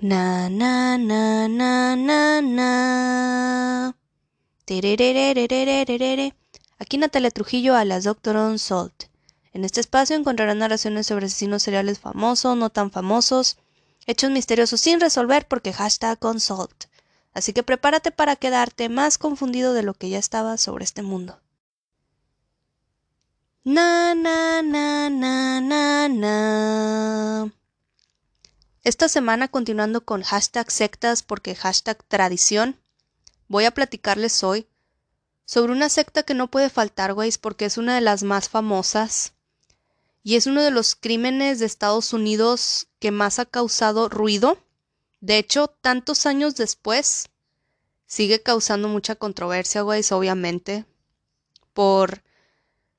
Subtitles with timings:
[0.00, 3.94] Na na na na na na.
[6.78, 9.06] Aquí Natalia Trujillo a las Doctor On Salt.
[9.52, 13.58] En este espacio encontrarán narraciones sobre asesinos seriales famosos, no tan famosos,
[14.06, 16.84] hechos misteriosos sin resolver porque hashtag consult.
[17.34, 21.40] Así que prepárate para quedarte más confundido de lo que ya estaba sobre este mundo.
[23.64, 27.57] Na na na na na na.
[28.88, 32.80] Esta semana continuando con hashtag sectas porque hashtag tradición,
[33.46, 34.66] voy a platicarles hoy
[35.44, 39.34] sobre una secta que no puede faltar, güey, porque es una de las más famosas
[40.22, 44.56] y es uno de los crímenes de Estados Unidos que más ha causado ruido.
[45.20, 47.28] De hecho, tantos años después,
[48.06, 50.86] sigue causando mucha controversia, güey, obviamente,
[51.74, 52.22] por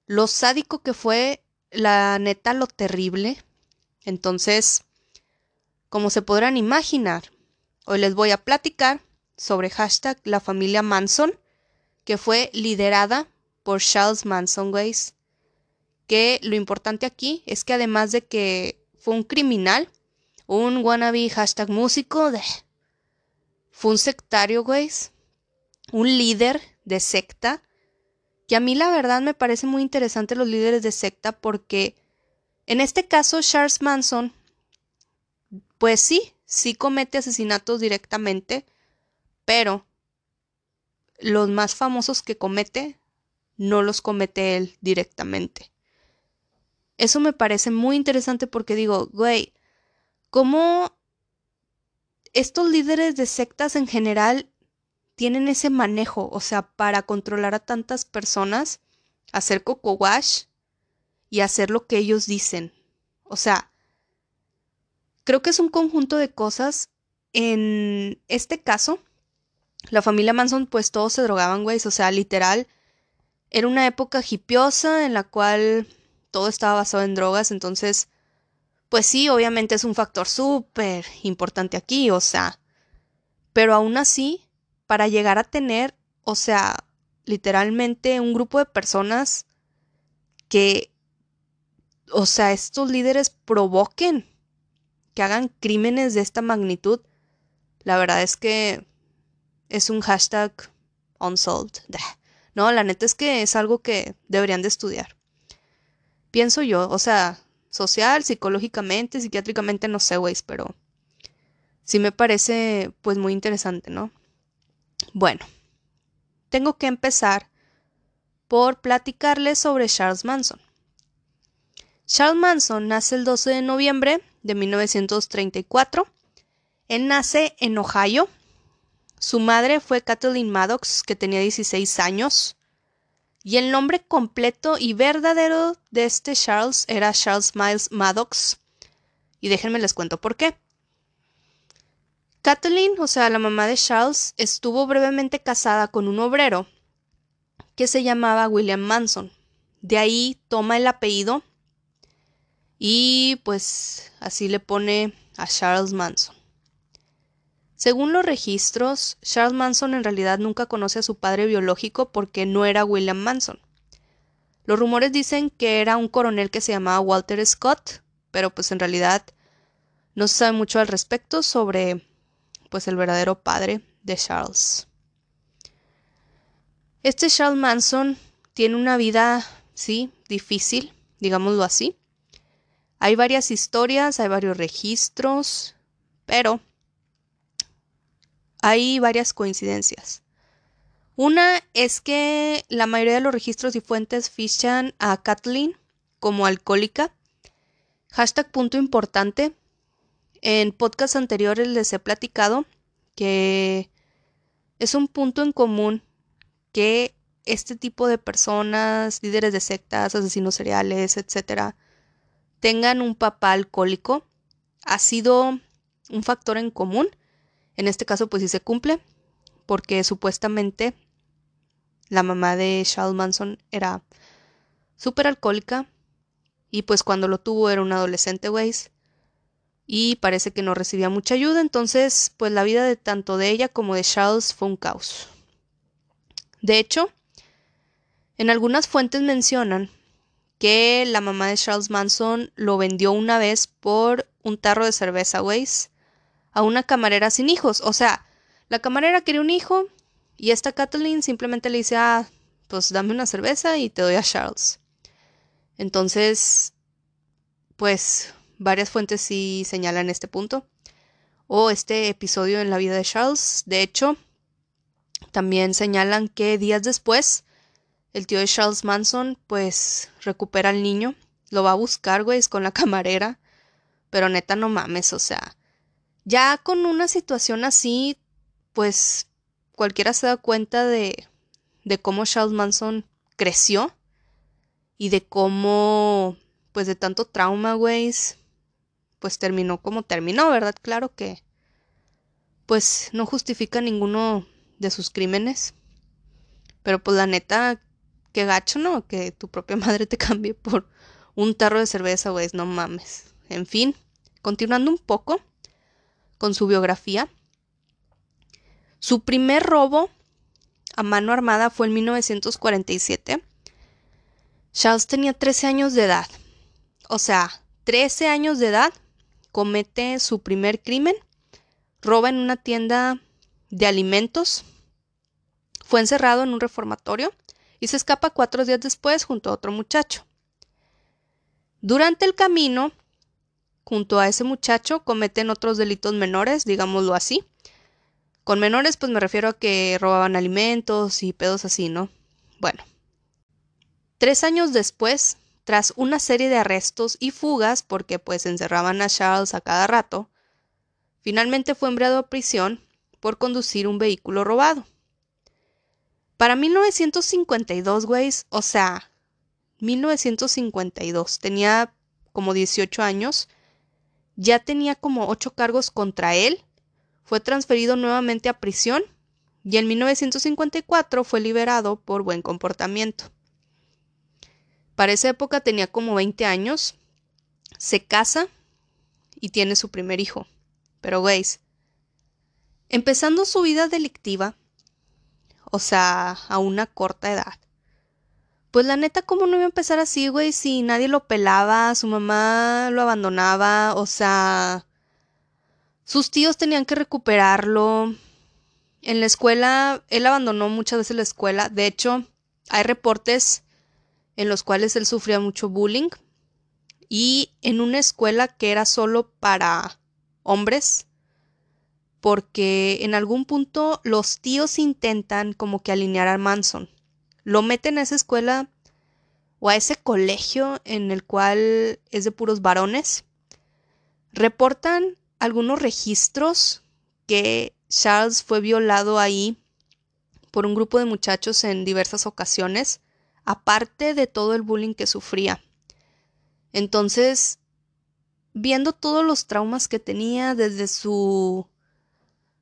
[0.05, 3.43] lo sádico que fue, la neta, lo terrible.
[4.05, 4.83] Entonces,
[5.89, 7.31] como se podrán imaginar,
[7.85, 9.01] hoy les voy a platicar
[9.35, 9.71] sobre
[10.23, 11.33] la familia Manson,
[12.03, 13.27] que fue liderada
[13.63, 15.15] por Charles Manson Weiss,
[16.07, 19.89] que lo importante aquí es que además de que fue un criminal,
[20.45, 22.41] un wannabe hashtag músico, de,
[23.71, 25.11] fue un sectario, Weiss,
[25.91, 27.61] un líder de secta,
[28.47, 31.95] que a mí la verdad me parece muy interesante los líderes de secta porque
[32.65, 34.33] en este caso Charles Manson
[35.79, 38.65] pues sí, sí comete asesinatos directamente,
[39.45, 39.87] pero
[41.19, 42.99] los más famosos que comete
[43.57, 45.71] no los comete él directamente.
[46.97, 49.53] Eso me parece muy interesante porque digo, güey,
[50.29, 50.97] ¿cómo
[52.33, 54.49] estos líderes de sectas en general
[55.15, 56.29] tienen ese manejo?
[56.29, 58.81] O sea, para controlar a tantas personas,
[59.31, 60.43] hacer coco wash
[61.29, 62.73] y hacer lo que ellos dicen.
[63.23, 63.68] O sea,
[65.29, 66.89] Creo que es un conjunto de cosas.
[67.33, 68.97] En este caso,
[69.91, 71.79] la familia Manson, pues todos se drogaban, güey.
[71.85, 72.65] O sea, literal,
[73.51, 75.85] era una época hipiosa en la cual
[76.31, 77.51] todo estaba basado en drogas.
[77.51, 78.07] Entonces,
[78.89, 82.57] pues sí, obviamente es un factor súper importante aquí, o sea.
[83.53, 84.41] Pero aún así,
[84.87, 86.75] para llegar a tener, o sea,
[87.25, 89.45] literalmente un grupo de personas
[90.47, 90.89] que,
[92.11, 94.28] o sea, estos líderes provoquen
[95.19, 97.01] que hagan crímenes de esta magnitud,
[97.83, 98.87] la verdad es que
[99.67, 100.53] es un hashtag
[101.19, 101.73] unsolved.
[102.55, 105.17] No, la neta es que es algo que deberían de estudiar.
[106.31, 110.73] Pienso yo, o sea, social, psicológicamente, psiquiátricamente, no sé, güey, pero
[111.83, 114.11] sí me parece pues muy interesante, ¿no?
[115.13, 115.45] Bueno,
[116.49, 117.49] tengo que empezar
[118.47, 120.61] por platicarles sobre Charles Manson.
[122.05, 126.07] Charles Manson nace el 12 de noviembre de 1934.
[126.87, 128.27] Él nace en Ohio.
[129.19, 132.57] Su madre fue Kathleen Maddox, que tenía 16 años.
[133.43, 138.57] Y el nombre completo y verdadero de este Charles era Charles Miles Maddox.
[139.39, 140.57] Y déjenme les cuento por qué.
[142.41, 146.65] Kathleen, o sea, la mamá de Charles, estuvo brevemente casada con un obrero
[147.75, 149.31] que se llamaba William Manson.
[149.81, 151.43] De ahí toma el apellido
[152.79, 156.35] y pues así le pone a Charles Manson.
[157.75, 162.65] Según los registros, Charles Manson en realidad nunca conoce a su padre biológico porque no
[162.65, 163.59] era William Manson.
[164.65, 168.01] Los rumores dicen que era un coronel que se llamaba Walter Scott,
[168.31, 169.23] pero pues en realidad
[170.15, 172.05] no se sabe mucho al respecto sobre
[172.69, 174.87] pues el verdadero padre de Charles.
[177.03, 178.17] Este Charles Manson
[178.53, 181.98] tiene una vida, sí, difícil, digámoslo así.
[182.99, 185.75] Hay varias historias, hay varios registros,
[186.25, 186.59] pero
[188.61, 190.21] hay varias coincidencias.
[191.15, 195.75] Una es que la mayoría de los registros y fuentes fichan a Kathleen
[196.19, 197.13] como alcohólica.
[198.11, 199.53] Hashtag punto importante.
[200.41, 202.65] En podcasts anteriores les he platicado
[203.15, 203.89] que
[204.79, 206.01] es un punto en común
[206.71, 207.13] que
[207.45, 211.75] este tipo de personas, líderes de sectas, asesinos seriales, etcétera,
[212.59, 214.23] tengan un papá alcohólico
[214.85, 215.59] ha sido
[216.09, 217.07] un factor en común.
[217.77, 218.99] En este caso, pues sí se cumple,
[219.65, 220.93] porque supuestamente
[222.09, 224.01] la mamá de Charles Manson era
[224.97, 225.87] súper alcohólica
[226.71, 228.91] y pues cuando lo tuvo era un adolescente, Weiss,
[229.85, 233.69] y parece que no recibía mucha ayuda, entonces pues la vida de tanto de ella
[233.69, 235.27] como de Charles fue un caos.
[236.61, 237.09] De hecho,
[238.37, 239.89] en algunas fuentes mencionan
[240.59, 245.41] que la mamá de Charles Manson lo vendió una vez por un tarro de cerveza,
[245.41, 245.89] Weiss,
[246.51, 247.81] a una camarera sin hijos.
[247.81, 248.25] O sea,
[248.67, 249.85] la camarera quería un hijo
[250.37, 252.29] y esta Kathleen simplemente le dice, ah,
[252.67, 254.79] pues dame una cerveza y te doy a Charles.
[255.77, 256.73] Entonces,
[257.77, 260.67] pues varias fuentes sí señalan este punto
[261.47, 263.63] o este episodio en la vida de Charles.
[263.65, 264.17] De hecho,
[265.31, 267.45] también señalan que días después,
[268.13, 271.15] el tío de Charles Manson, pues recupera al niño,
[271.49, 273.39] lo va a buscar, güey, con la camarera,
[274.09, 275.55] pero neta no mames, o sea,
[276.25, 278.17] ya con una situación así,
[278.73, 279.27] pues
[279.73, 281.27] cualquiera se da cuenta de,
[281.85, 283.95] de cómo Charles Manson creció
[284.97, 286.37] y de cómo,
[286.71, 288.13] pues de tanto trauma, güey,
[289.19, 290.75] pues terminó como terminó, ¿verdad?
[290.81, 291.41] Claro que,
[292.65, 294.45] pues no justifica ninguno
[294.77, 295.73] de sus crímenes.
[296.83, 297.81] Pero pues la neta,
[298.31, 299.05] qué gacho, ¿no?
[299.07, 300.87] Que tu propia madre te cambie por
[301.35, 303.33] un tarro de cerveza, güey, no mames.
[303.49, 303.95] En fin,
[304.41, 305.41] continuando un poco
[306.37, 307.29] con su biografía.
[308.99, 310.09] Su primer robo
[310.95, 313.43] a mano armada fue en 1947.
[314.73, 316.27] Charles tenía 13 años de edad.
[317.07, 318.93] O sea, 13 años de edad
[319.51, 321.15] comete su primer crimen,
[322.01, 323.19] roba en una tienda
[323.69, 324.63] de alimentos,
[325.83, 327.33] fue encerrado en un reformatorio
[327.79, 330.25] y se escapa cuatro días después junto a otro muchacho.
[331.81, 332.91] Durante el camino,
[333.83, 337.45] junto a ese muchacho, cometen otros delitos menores, digámoslo así.
[338.43, 342.09] Con menores, pues me refiero a que robaban alimentos y pedos así, ¿no?
[342.59, 342.83] Bueno.
[344.17, 349.53] Tres años después, tras una serie de arrestos y fugas, porque pues encerraban a Charles
[349.53, 350.29] a cada rato,
[351.21, 352.81] finalmente fue enviado a prisión
[353.21, 354.85] por conducir un vehículo robado.
[356.39, 359.11] Para 1952, güey, o sea,
[359.81, 361.93] 1952, tenía
[362.31, 363.49] como 18 años,
[364.37, 366.63] ya tenía como 8 cargos contra él,
[367.25, 369.03] fue transferido nuevamente a prisión
[369.65, 373.25] y en 1954 fue liberado por buen comportamiento.
[374.95, 376.95] Para esa época tenía como 20 años,
[377.77, 378.47] se casa
[379.41, 380.47] y tiene su primer hijo.
[381.01, 381.59] Pero, veis,
[382.87, 384.55] empezando su vida delictiva,
[385.71, 387.53] o sea, a una corta edad,
[388.71, 390.51] pues la neta, ¿cómo no iba a empezar así, güey?
[390.51, 394.85] Si nadie lo pelaba, su mamá lo abandonaba, o sea,
[396.03, 398.13] sus tíos tenían que recuperarlo.
[399.01, 401.69] En la escuela, él abandonó muchas veces la escuela.
[401.69, 402.25] De hecho,
[402.69, 403.63] hay reportes
[404.35, 406.09] en los cuales él sufría mucho bullying
[407.09, 409.99] y en una escuela que era solo para
[410.43, 411.07] hombres
[412.21, 416.89] porque en algún punto los tíos intentan como que alinear a Manson.
[417.43, 418.69] Lo meten a esa escuela
[419.59, 423.25] o a ese colegio en el cual es de puros varones.
[424.31, 426.83] Reportan algunos registros
[427.25, 429.57] que Charles fue violado ahí
[430.51, 433.01] por un grupo de muchachos en diversas ocasiones
[433.45, 435.63] aparte de todo el bullying que sufría.
[436.71, 437.57] Entonces,
[438.53, 441.67] viendo todos los traumas que tenía desde su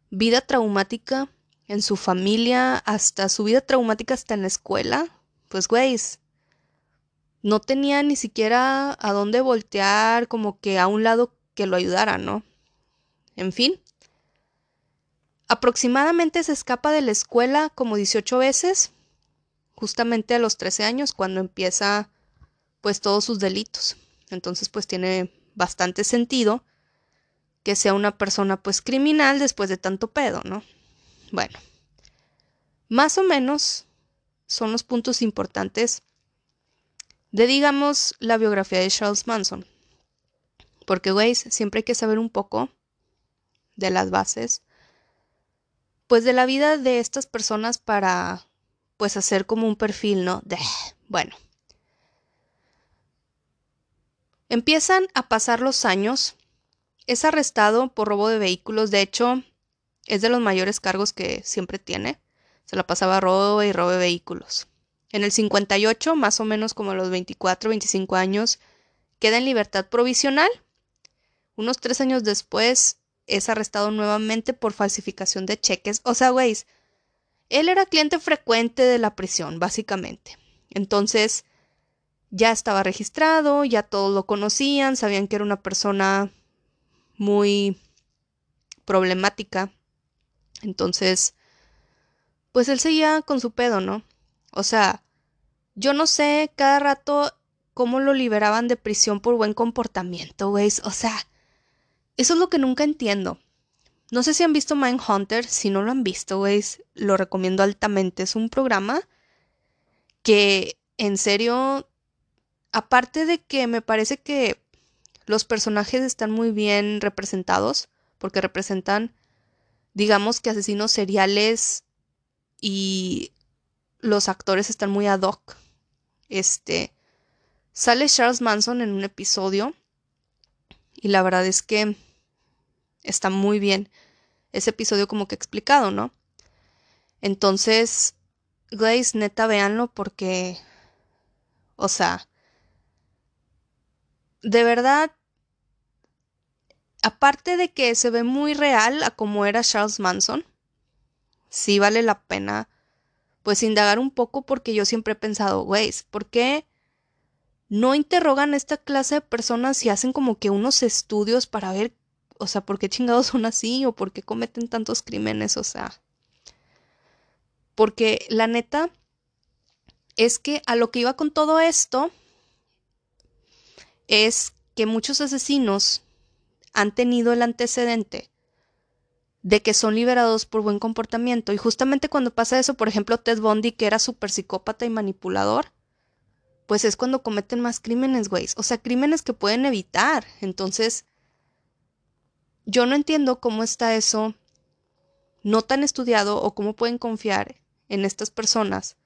[0.09, 1.29] vida traumática
[1.67, 5.07] en su familia hasta su vida traumática hasta en la escuela,
[5.49, 5.95] pues güey,
[7.41, 12.17] no tenía ni siquiera a dónde voltear, como que a un lado que lo ayudara,
[12.17, 12.43] ¿no?
[13.35, 13.79] En fin.
[15.47, 18.91] Aproximadamente se escapa de la escuela como 18 veces
[19.75, 22.09] justamente a los 13 años cuando empieza
[22.81, 23.95] pues todos sus delitos.
[24.29, 26.63] Entonces pues tiene bastante sentido
[27.67, 30.63] que sea una persona pues criminal después de tanto pedo, ¿no?
[31.33, 31.59] Bueno,
[32.87, 33.87] más o menos
[34.45, 36.01] son los puntos importantes
[37.33, 39.65] de digamos la biografía de Charles Manson.
[40.85, 42.69] Porque, güey, siempre hay que saber un poco
[43.75, 44.61] de las bases,
[46.07, 48.47] pues de la vida de estas personas para
[48.95, 50.39] pues hacer como un perfil, ¿no?
[50.45, 50.57] De,
[51.09, 51.35] bueno.
[54.47, 56.37] Empiezan a pasar los años.
[57.07, 58.91] Es arrestado por robo de vehículos.
[58.91, 59.43] De hecho,
[60.05, 62.19] es de los mayores cargos que siempre tiene.
[62.65, 64.67] Se la pasaba robo y robo de vehículos.
[65.11, 68.59] En el 58, más o menos como a los 24, 25 años,
[69.19, 70.49] queda en libertad provisional.
[71.55, 72.97] Unos tres años después,
[73.27, 76.01] es arrestado nuevamente por falsificación de cheques.
[76.03, 76.57] O sea, güey,
[77.49, 80.37] él era cliente frecuente de la prisión, básicamente.
[80.69, 81.45] Entonces,
[82.29, 86.31] ya estaba registrado, ya todos lo conocían, sabían que era una persona
[87.17, 87.79] muy
[88.85, 89.71] problemática.
[90.61, 91.35] Entonces,
[92.51, 94.03] pues él seguía con su pedo, ¿no?
[94.51, 95.03] O sea,
[95.75, 97.31] yo no sé cada rato
[97.73, 100.67] cómo lo liberaban de prisión por buen comportamiento, güey.
[100.83, 101.15] O sea,
[102.17, 103.39] eso es lo que nunca entiendo.
[104.11, 105.45] no sé si han visto Mindhunter.
[105.45, 106.63] Si no lo han visto, güey,
[106.95, 108.23] lo recomiendo altamente.
[108.23, 109.01] Es un programa
[110.23, 111.87] que, en serio,
[112.71, 114.61] aparte de que me parece que
[115.27, 119.13] los personajes están muy bien representados, porque representan,
[119.93, 121.83] digamos que asesinos seriales
[122.61, 123.33] y
[123.99, 125.57] los actores están muy ad hoc.
[126.29, 126.93] Este,
[127.73, 129.75] sale Charles Manson en un episodio
[130.95, 131.97] y la verdad es que
[133.03, 133.89] está muy bien
[134.53, 136.13] ese episodio como que explicado, ¿no?
[137.21, 138.15] Entonces,
[138.71, 140.57] Glaze, neta, véanlo porque,
[141.75, 142.27] o sea,
[144.41, 145.11] de verdad,
[147.01, 150.45] aparte de que se ve muy real a como era Charles Manson,
[151.49, 152.69] sí vale la pena
[153.43, 156.65] pues indagar un poco porque yo siempre he pensado, güey, ¿por qué
[157.69, 161.93] no interrogan a esta clase de personas y hacen como que unos estudios para ver,
[162.39, 165.93] o sea, por qué chingados son así o por qué cometen tantos crímenes, o sea,
[167.75, 168.89] porque la neta
[170.15, 172.11] es que a lo que iba con todo esto
[174.07, 176.01] es que muchos asesinos
[176.77, 178.29] han tenido el antecedente
[179.41, 181.51] de que son liberados por buen comportamiento.
[181.51, 185.71] Y justamente cuando pasa eso, por ejemplo, Ted Bundy, que era súper psicópata y manipulador,
[186.67, 188.47] pues es cuando cometen más crímenes, güey.
[188.57, 190.23] O sea, crímenes que pueden evitar.
[190.39, 191.05] Entonces,
[192.65, 194.35] yo no entiendo cómo está eso
[195.41, 197.55] no tan estudiado o cómo pueden confiar
[197.89, 198.97] en estas personas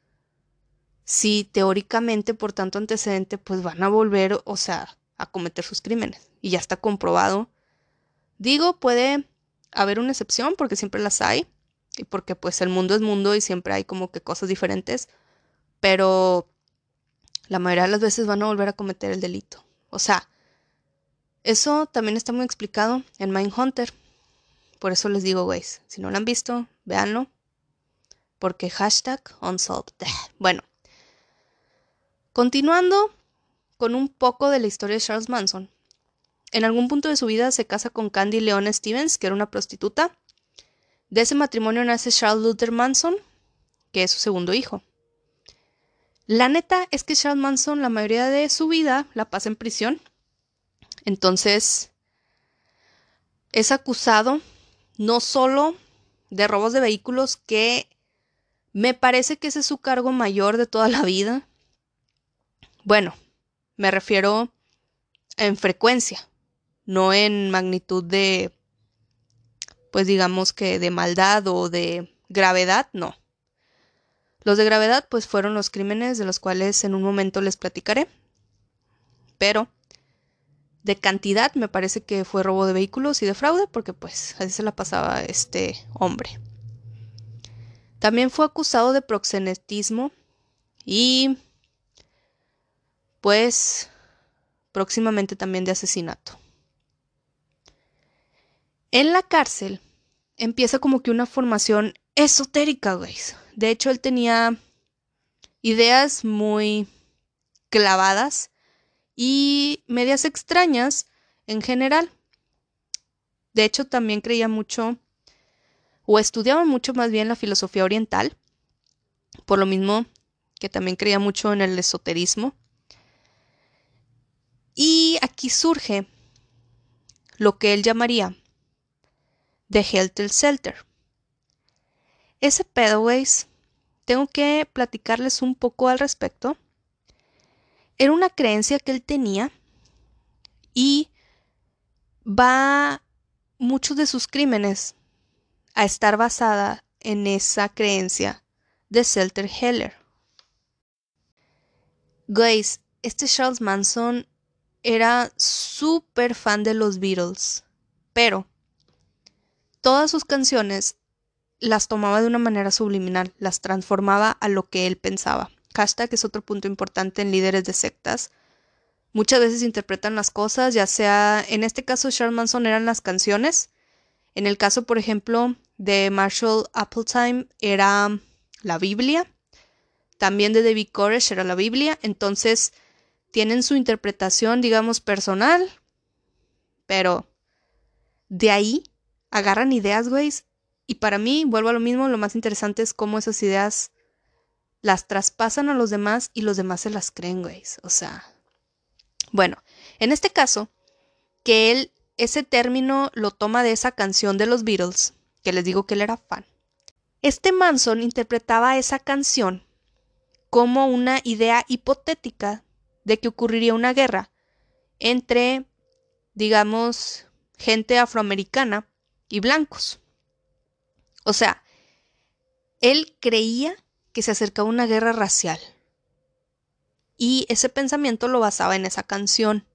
[1.06, 6.32] si teóricamente por tanto antecedente pues van a volver, o sea, a cometer sus crímenes.
[6.42, 7.48] Y ya está comprobado.
[8.42, 9.30] Digo, puede
[9.72, 11.46] haber una excepción porque siempre las hay
[11.96, 15.10] y porque pues el mundo es mundo y siempre hay como que cosas diferentes,
[15.80, 16.48] pero
[17.50, 19.64] la mayoría de las veces van a volver a cometer el delito.
[19.92, 20.28] O sea,
[21.44, 23.94] eso también está muy explicado en Mindhunter.
[24.80, 27.28] Por eso les digo, güey, si no lo han visto, véanlo.
[28.40, 29.94] Porque hashtag unsolved.
[30.40, 30.64] Bueno,
[32.34, 33.14] continuando
[33.78, 35.70] con un poco de la historia de Charles Manson.
[36.52, 39.50] En algún punto de su vida se casa con Candy Leon Stevens, que era una
[39.50, 40.18] prostituta.
[41.10, 43.16] De ese matrimonio nace Charles Luther Manson,
[43.92, 44.84] que es su segundo hijo.
[46.28, 50.02] La neta es que Charles Manson la mayoría de su vida la pasa en prisión.
[51.06, 51.92] Entonces,
[53.54, 54.42] es acusado
[54.98, 55.76] no solo
[56.30, 57.88] de robos de vehículos, que
[58.74, 61.48] me parece que ese es su cargo mayor de toda la vida.
[62.84, 63.16] Bueno,
[63.78, 64.52] me refiero
[65.38, 66.28] en frecuencia
[66.86, 68.54] no en magnitud de,
[69.92, 73.16] pues digamos que de maldad o de gravedad, no.
[74.44, 78.08] Los de gravedad, pues fueron los crímenes de los cuales en un momento les platicaré.
[79.38, 79.68] Pero
[80.84, 84.50] de cantidad me parece que fue robo de vehículos y de fraude, porque pues así
[84.50, 86.40] se la pasaba este hombre.
[88.00, 90.12] También fue acusado de proxenetismo
[90.86, 91.38] y
[93.22, 93.90] pues
[94.72, 96.41] próximamente también de asesinato.
[98.92, 99.80] En la cárcel
[100.36, 103.16] empieza como que una formación esotérica, güey.
[103.56, 104.58] De hecho, él tenía
[105.62, 106.88] ideas muy
[107.70, 108.52] clavadas
[109.16, 111.08] y medias extrañas
[111.48, 112.12] en general.
[113.54, 114.98] De hecho, también creía mucho,
[116.06, 118.36] o estudiaba mucho más bien la filosofía oriental,
[119.46, 120.06] por lo mismo
[120.60, 122.56] que también creía mucho en el esoterismo.
[124.76, 126.08] Y aquí surge
[127.38, 128.36] lo que él llamaría
[129.72, 130.86] de Helter Shelter.
[132.42, 133.08] Ese pedo,
[134.04, 136.58] tengo que platicarles un poco al respecto.
[137.98, 139.50] Era una creencia que él tenía
[140.74, 141.10] y
[142.28, 143.02] va
[143.60, 144.96] muchos de sus crímenes
[145.74, 148.44] a estar basada en esa creencia
[148.90, 149.94] de Selter Heller.
[152.28, 154.28] Guys, este Charles Manson
[154.84, 157.64] era súper fan de los Beatles,
[158.12, 158.51] pero
[159.82, 160.96] Todas sus canciones
[161.60, 165.52] las tomaba de una manera subliminal, las transformaba a lo que él pensaba.
[165.76, 168.32] Hashtag es otro punto importante en líderes de sectas.
[169.14, 173.70] Muchas veces interpretan las cosas, ya sea, en este caso Charles Manson eran las canciones.
[174.36, 178.20] En el caso, por ejemplo, de Marshall Appletime era
[178.62, 179.28] la Biblia.
[180.18, 182.00] También de David Koresh era la Biblia.
[182.02, 182.74] Entonces,
[183.32, 185.70] tienen su interpretación, digamos, personal.
[186.86, 187.28] Pero
[188.30, 188.84] de ahí
[189.32, 190.32] agarran ideas, güey.
[190.86, 193.92] Y para mí, vuelvo a lo mismo, lo más interesante es cómo esas ideas
[194.82, 197.64] las traspasan a los demás y los demás se las creen, güey.
[197.84, 198.24] O sea,
[199.32, 199.58] bueno,
[200.00, 200.70] en este caso,
[201.44, 205.88] que él ese término lo toma de esa canción de los Beatles, que les digo
[205.88, 206.46] que él era fan.
[207.24, 209.64] Este Manson interpretaba esa canción
[210.52, 212.64] como una idea hipotética
[213.06, 214.30] de que ocurriría una guerra
[215.00, 215.66] entre,
[216.36, 217.26] digamos,
[217.58, 218.88] gente afroamericana
[219.32, 220.00] y blancos.
[221.24, 221.64] O sea,
[222.80, 223.76] él creía
[224.12, 225.60] que se acercaba una guerra racial.
[227.18, 229.66] Y ese pensamiento lo basaba en esa canción.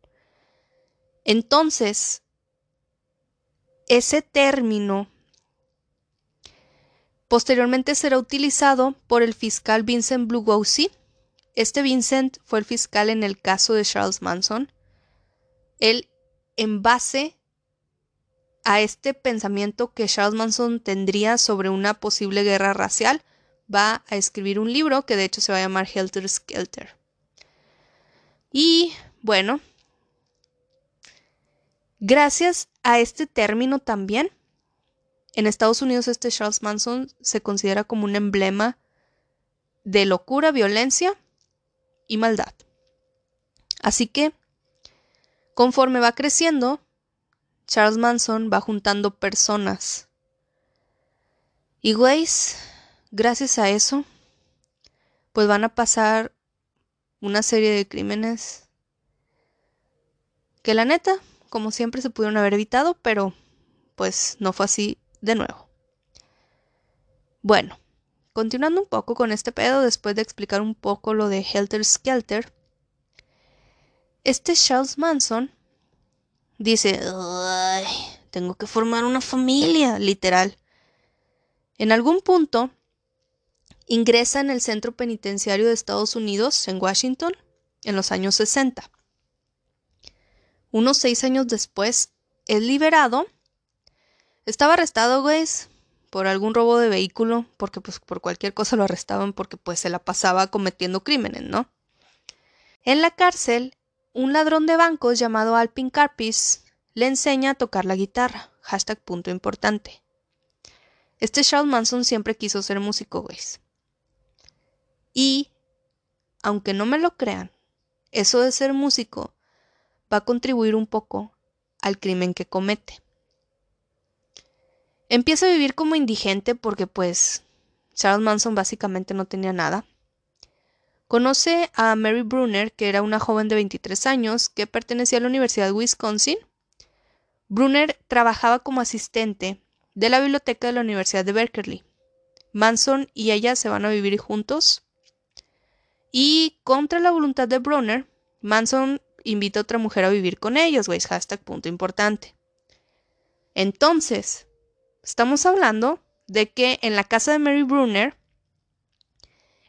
[1.24, 2.22] Entonces,
[3.88, 5.08] ese término
[7.28, 10.90] posteriormente será utilizado por el fiscal Vincent Blugowski.
[11.54, 14.72] Este Vincent fue el fiscal en el caso de Charles Manson.
[15.78, 16.08] Él,
[16.56, 17.36] en base
[18.68, 23.22] a este pensamiento que Charles Manson tendría sobre una posible guerra racial,
[23.72, 26.96] va a escribir un libro que de hecho se va a llamar Helter Skelter.
[28.50, 28.92] Y
[29.22, 29.60] bueno,
[32.00, 34.32] gracias a este término también,
[35.36, 38.78] en Estados Unidos este Charles Manson se considera como un emblema
[39.84, 41.14] de locura, violencia
[42.08, 42.52] y maldad.
[43.80, 44.32] Así que,
[45.54, 46.80] conforme va creciendo,
[47.66, 50.08] Charles Manson va juntando personas.
[51.80, 52.56] Y güeyes,
[53.10, 54.04] gracias a eso,
[55.32, 56.32] pues van a pasar
[57.20, 58.68] una serie de crímenes
[60.62, 61.16] que la neta,
[61.48, 63.34] como siempre, se pudieron haber evitado, pero
[63.94, 65.68] pues no fue así de nuevo.
[67.42, 67.78] Bueno,
[68.32, 72.52] continuando un poco con este pedo, después de explicar un poco lo de Helter Skelter,
[74.24, 75.52] este Charles Manson
[76.58, 77.00] dice,
[78.30, 80.56] tengo que formar una familia, literal.
[81.78, 82.70] En algún punto,
[83.86, 87.34] ingresa en el centro penitenciario de Estados Unidos, en Washington,
[87.84, 88.90] en los años 60.
[90.70, 92.10] Unos seis años después,
[92.46, 93.26] es liberado.
[94.44, 95.44] Estaba arrestado, güey,
[96.10, 99.90] por algún robo de vehículo, porque pues por cualquier cosa lo arrestaban porque pues se
[99.90, 101.68] la pasaba cometiendo crímenes, ¿no?
[102.84, 103.74] En la cárcel,
[104.16, 108.50] un ladrón de bancos llamado Alpin Carpis le enseña a tocar la guitarra.
[108.62, 110.02] Hashtag punto importante.
[111.20, 113.36] Este Charles Manson siempre quiso ser músico, güey.
[115.12, 115.50] Y,
[116.42, 117.50] aunque no me lo crean,
[118.10, 119.34] eso de ser músico
[120.10, 121.32] va a contribuir un poco
[121.82, 123.02] al crimen que comete.
[125.10, 127.42] Empieza a vivir como indigente porque pues
[127.92, 129.84] Charles Manson básicamente no tenía nada.
[131.08, 135.28] Conoce a Mary Brunner, que era una joven de 23 años que pertenecía a la
[135.28, 136.38] Universidad de Wisconsin.
[137.48, 139.60] Brunner trabajaba como asistente
[139.94, 141.84] de la biblioteca de la Universidad de Berkeley.
[142.52, 144.82] Manson y ella se van a vivir juntos.
[146.10, 148.06] Y contra la voluntad de Brunner,
[148.40, 152.34] Manson invita a otra mujer a vivir con ellos, güey, hashtag punto importante.
[153.54, 154.46] Entonces,
[155.02, 158.16] estamos hablando de que en la casa de Mary Brunner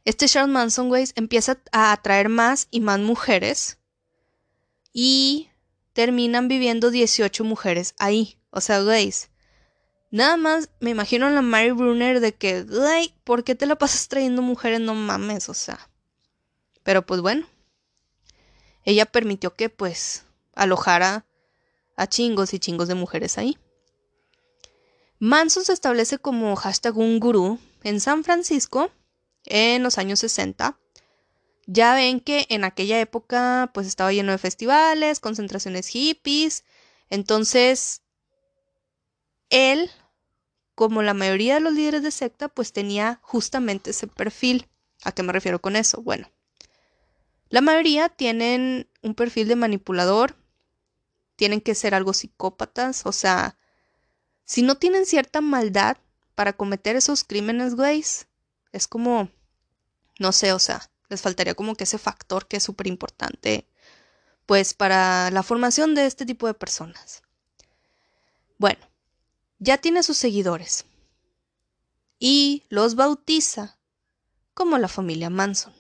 [0.08, 3.78] este Charles Manson, güey, empieza a atraer más y más mujeres
[4.94, 5.50] y
[5.92, 8.40] terminan viviendo 18 mujeres ahí.
[8.50, 9.14] O sea, güey,
[10.10, 13.78] nada más me imagino a la Mary Brunner de que, güey, ¿por qué te la
[13.78, 14.80] pasas trayendo mujeres?
[14.80, 15.90] No mames, o sea.
[16.84, 17.46] Pero pues bueno,
[18.86, 20.24] ella permitió que pues
[20.56, 21.26] alojara
[21.98, 23.58] a chingos y chingos de mujeres ahí.
[25.20, 28.90] Manson se establece como hashtag un gurú en San Francisco
[29.48, 30.80] en los años 60.
[31.66, 36.64] Ya ven que en aquella época pues estaba lleno de festivales, concentraciones hippies.
[37.10, 38.04] Entonces,
[39.50, 39.90] él,
[40.76, 44.68] como la mayoría de los líderes de secta, pues tenía justamente ese perfil.
[45.04, 46.02] ¿A qué me refiero con eso?
[46.02, 46.30] Bueno,
[47.50, 50.36] la mayoría tienen un perfil de manipulador,
[51.36, 53.58] tienen que ser algo psicópatas, o sea,
[54.44, 55.98] si no tienen cierta maldad
[56.36, 58.28] para cometer esos crímenes, güeyes,
[58.72, 59.30] es como
[60.20, 63.68] no sé, o sea, les faltaría como que ese factor que es súper importante,
[64.46, 67.22] pues para la formación de este tipo de personas.
[68.58, 68.80] Bueno,
[69.60, 70.86] ya tiene sus seguidores
[72.20, 73.78] y los bautiza
[74.54, 75.74] como la familia Manson.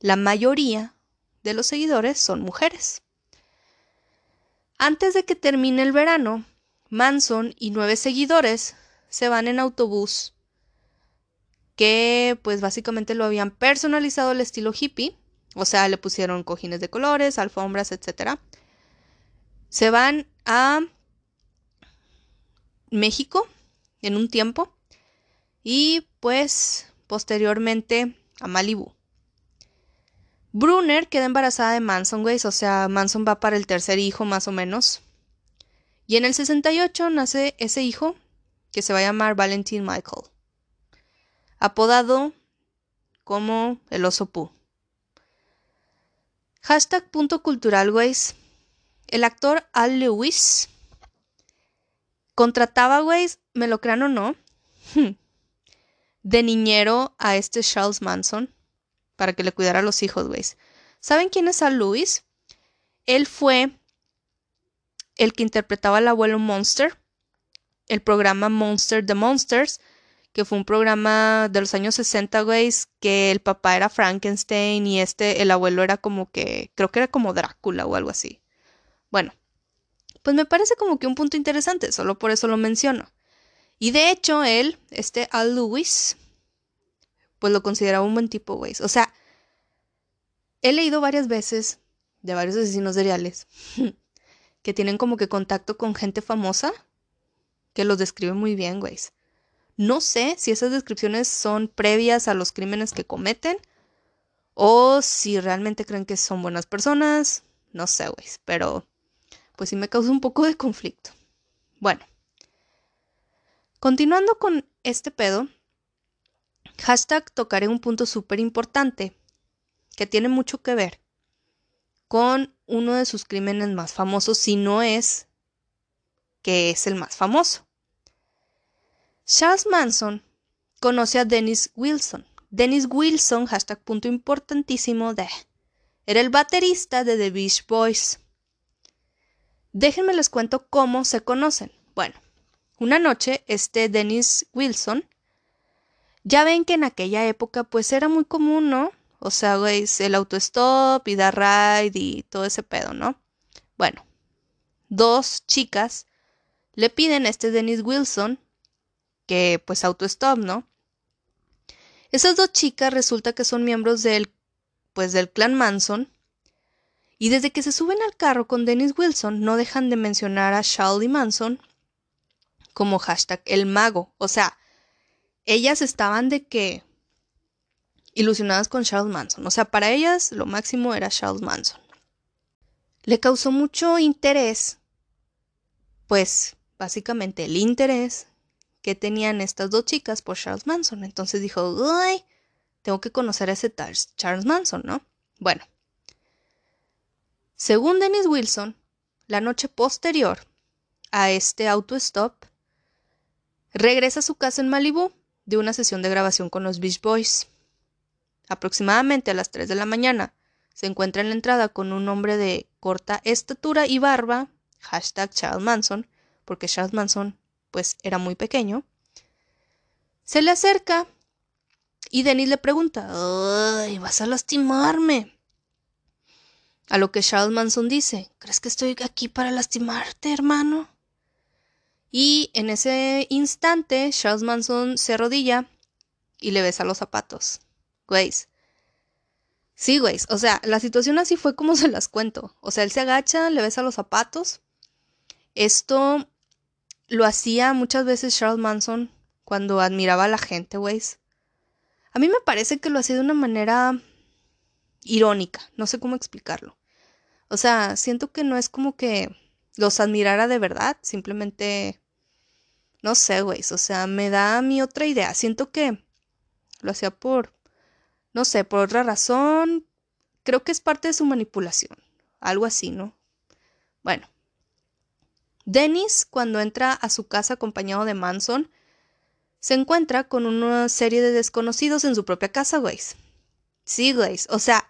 [0.00, 0.94] La mayoría
[1.42, 3.02] de los seguidores son mujeres.
[4.78, 6.44] Antes de que termine el verano,
[6.90, 8.76] Manson y nueve seguidores
[9.08, 10.35] se van en autobús
[11.76, 15.16] que pues básicamente lo habían personalizado al estilo hippie,
[15.54, 18.38] o sea, le pusieron cojines de colores, alfombras, etc.
[19.68, 20.80] Se van a
[22.90, 23.46] México
[24.02, 24.72] en un tiempo
[25.62, 28.92] y pues posteriormente a Malibu.
[30.52, 34.48] Brunner queda embarazada de Manson, güey, o sea, Manson va para el tercer hijo más
[34.48, 35.02] o menos.
[36.06, 38.16] Y en el 68 nace ese hijo
[38.72, 40.30] que se va a llamar Valentin Michael,
[41.58, 42.32] apodado
[43.24, 44.52] como el oso Pooh.
[46.62, 48.34] Hashtag punto cultural, güeyes.
[49.06, 50.68] El actor Al Lewis
[52.34, 54.36] contrataba, güeyes, me lo crean o no,
[56.22, 58.52] de niñero a este Charles Manson
[59.16, 60.56] para que le cuidara a los hijos, güeyes.
[61.00, 62.24] ¿Saben quién es Al Lewis?
[63.06, 63.78] Él fue
[65.16, 66.98] el que interpretaba al abuelo Monster,
[67.88, 69.80] el programa Monster the Monsters,
[70.36, 72.68] que fue un programa de los años 60, güey,
[73.00, 77.08] que el papá era Frankenstein y este, el abuelo era como que, creo que era
[77.08, 78.42] como Drácula o algo así.
[79.10, 79.32] Bueno,
[80.22, 83.10] pues me parece como que un punto interesante, solo por eso lo menciono.
[83.78, 86.18] Y de hecho, él, este Al Lewis,
[87.38, 88.74] pues lo consideraba un buen tipo, güey.
[88.82, 89.14] O sea,
[90.60, 91.78] he leído varias veces
[92.20, 93.46] de varios asesinos seriales
[94.62, 96.74] que tienen como que contacto con gente famosa
[97.72, 98.98] que los describe muy bien, güey.
[99.76, 103.58] No sé si esas descripciones son previas a los crímenes que cometen
[104.54, 107.42] o si realmente creen que son buenas personas.
[107.72, 108.86] No sé, güey, pero
[109.54, 111.10] pues sí me causa un poco de conflicto.
[111.78, 112.00] Bueno,
[113.80, 115.46] continuando con este pedo,
[116.82, 119.14] hashtag tocaré un punto súper importante
[119.94, 121.00] que tiene mucho que ver
[122.08, 125.26] con uno de sus crímenes más famosos, si no es
[126.40, 127.65] que es el más famoso.
[129.26, 130.22] Charles Manson
[130.80, 132.24] conoce a Dennis Wilson.
[132.50, 135.28] Dennis Wilson, hashtag punto importantísimo de,
[136.06, 138.20] era el baterista de The Beach Boys.
[139.72, 141.72] Déjenme les cuento cómo se conocen.
[141.96, 142.14] Bueno,
[142.78, 145.04] una noche este Dennis Wilson,
[146.22, 148.92] ya ven que en aquella época pues era muy común, ¿no?
[149.18, 153.18] O sea, veis el autostop y dar ride y todo ese pedo, ¿no?
[153.76, 154.06] Bueno,
[154.88, 156.06] dos chicas
[156.74, 158.38] le piden a este Dennis Wilson
[159.26, 160.66] que pues autostop, ¿no?
[162.12, 164.32] Esas dos chicas resulta que son miembros del
[164.92, 166.08] pues del clan Manson
[167.18, 170.62] y desde que se suben al carro con Dennis Wilson no dejan de mencionar a
[170.62, 171.60] Charlie Manson
[172.72, 174.12] como hashtag el mago.
[174.18, 174.56] O sea,
[175.44, 176.82] ellas estaban de que
[178.12, 179.46] ilusionadas con Charles Manson.
[179.46, 181.80] O sea, para ellas lo máximo era Charles Manson.
[183.04, 184.78] Le causó mucho interés,
[186.06, 188.26] pues básicamente el interés
[188.86, 191.02] que tenían estas dos chicas por Charles Manson.
[191.02, 192.22] Entonces dijo, uy,
[192.82, 193.74] tengo que conocer a ese
[194.14, 195.02] Charles Manson, ¿no?
[195.40, 195.64] Bueno,
[197.56, 198.76] según Dennis Wilson,
[199.26, 200.38] la noche posterior
[201.10, 202.32] a este auto-stop,
[203.74, 205.10] regresa a su casa en Malibu
[205.46, 207.48] de una sesión de grabación con los Beach Boys.
[208.48, 210.32] Aproximadamente a las 3 de la mañana,
[210.74, 214.46] se encuentra en la entrada con un hombre de corta estatura y barba,
[214.78, 216.06] hashtag Charles Manson,
[216.44, 217.36] porque Charles Manson
[217.76, 218.84] pues era muy pequeño,
[220.24, 221.06] se le acerca
[222.10, 225.38] y Denis le pregunta, ¡Ay, vas a lastimarme!
[226.88, 230.88] A lo que Charles Manson dice, ¿crees que estoy aquí para lastimarte, hermano?
[232.10, 235.68] Y en ese instante, Charles Manson se arrodilla
[236.40, 237.60] y le besa los zapatos.
[238.08, 238.48] Güeyes.
[239.74, 240.24] Sí, güeyes.
[240.30, 242.56] O sea, la situación así fue como se las cuento.
[242.62, 244.62] O sea, él se agacha, le besa los zapatos.
[245.54, 246.26] Esto
[247.08, 249.10] lo hacía muchas veces Charles Manson
[249.44, 251.00] cuando admiraba a la gente, güey.
[252.12, 254.00] A mí me parece que lo hacía de una manera
[255.02, 256.76] irónica, no sé cómo explicarlo.
[257.48, 259.34] O sea, siento que no es como que
[259.76, 262.00] los admirara de verdad, simplemente,
[263.02, 265.32] no sé, güey, o sea, me da a mí otra idea.
[265.34, 266.02] Siento que
[266.80, 267.52] lo hacía por,
[268.32, 269.86] no sé, por otra razón.
[270.42, 271.96] Creo que es parte de su manipulación,
[272.40, 273.16] algo así, ¿no?
[274.02, 274.28] Bueno,
[275.66, 278.70] Dennis, cuando entra a su casa acompañado de Manson,
[279.58, 283.00] se encuentra con una serie de desconocidos en su propia casa, güey.
[283.84, 284.38] Sí, güey.
[284.50, 284.88] O sea,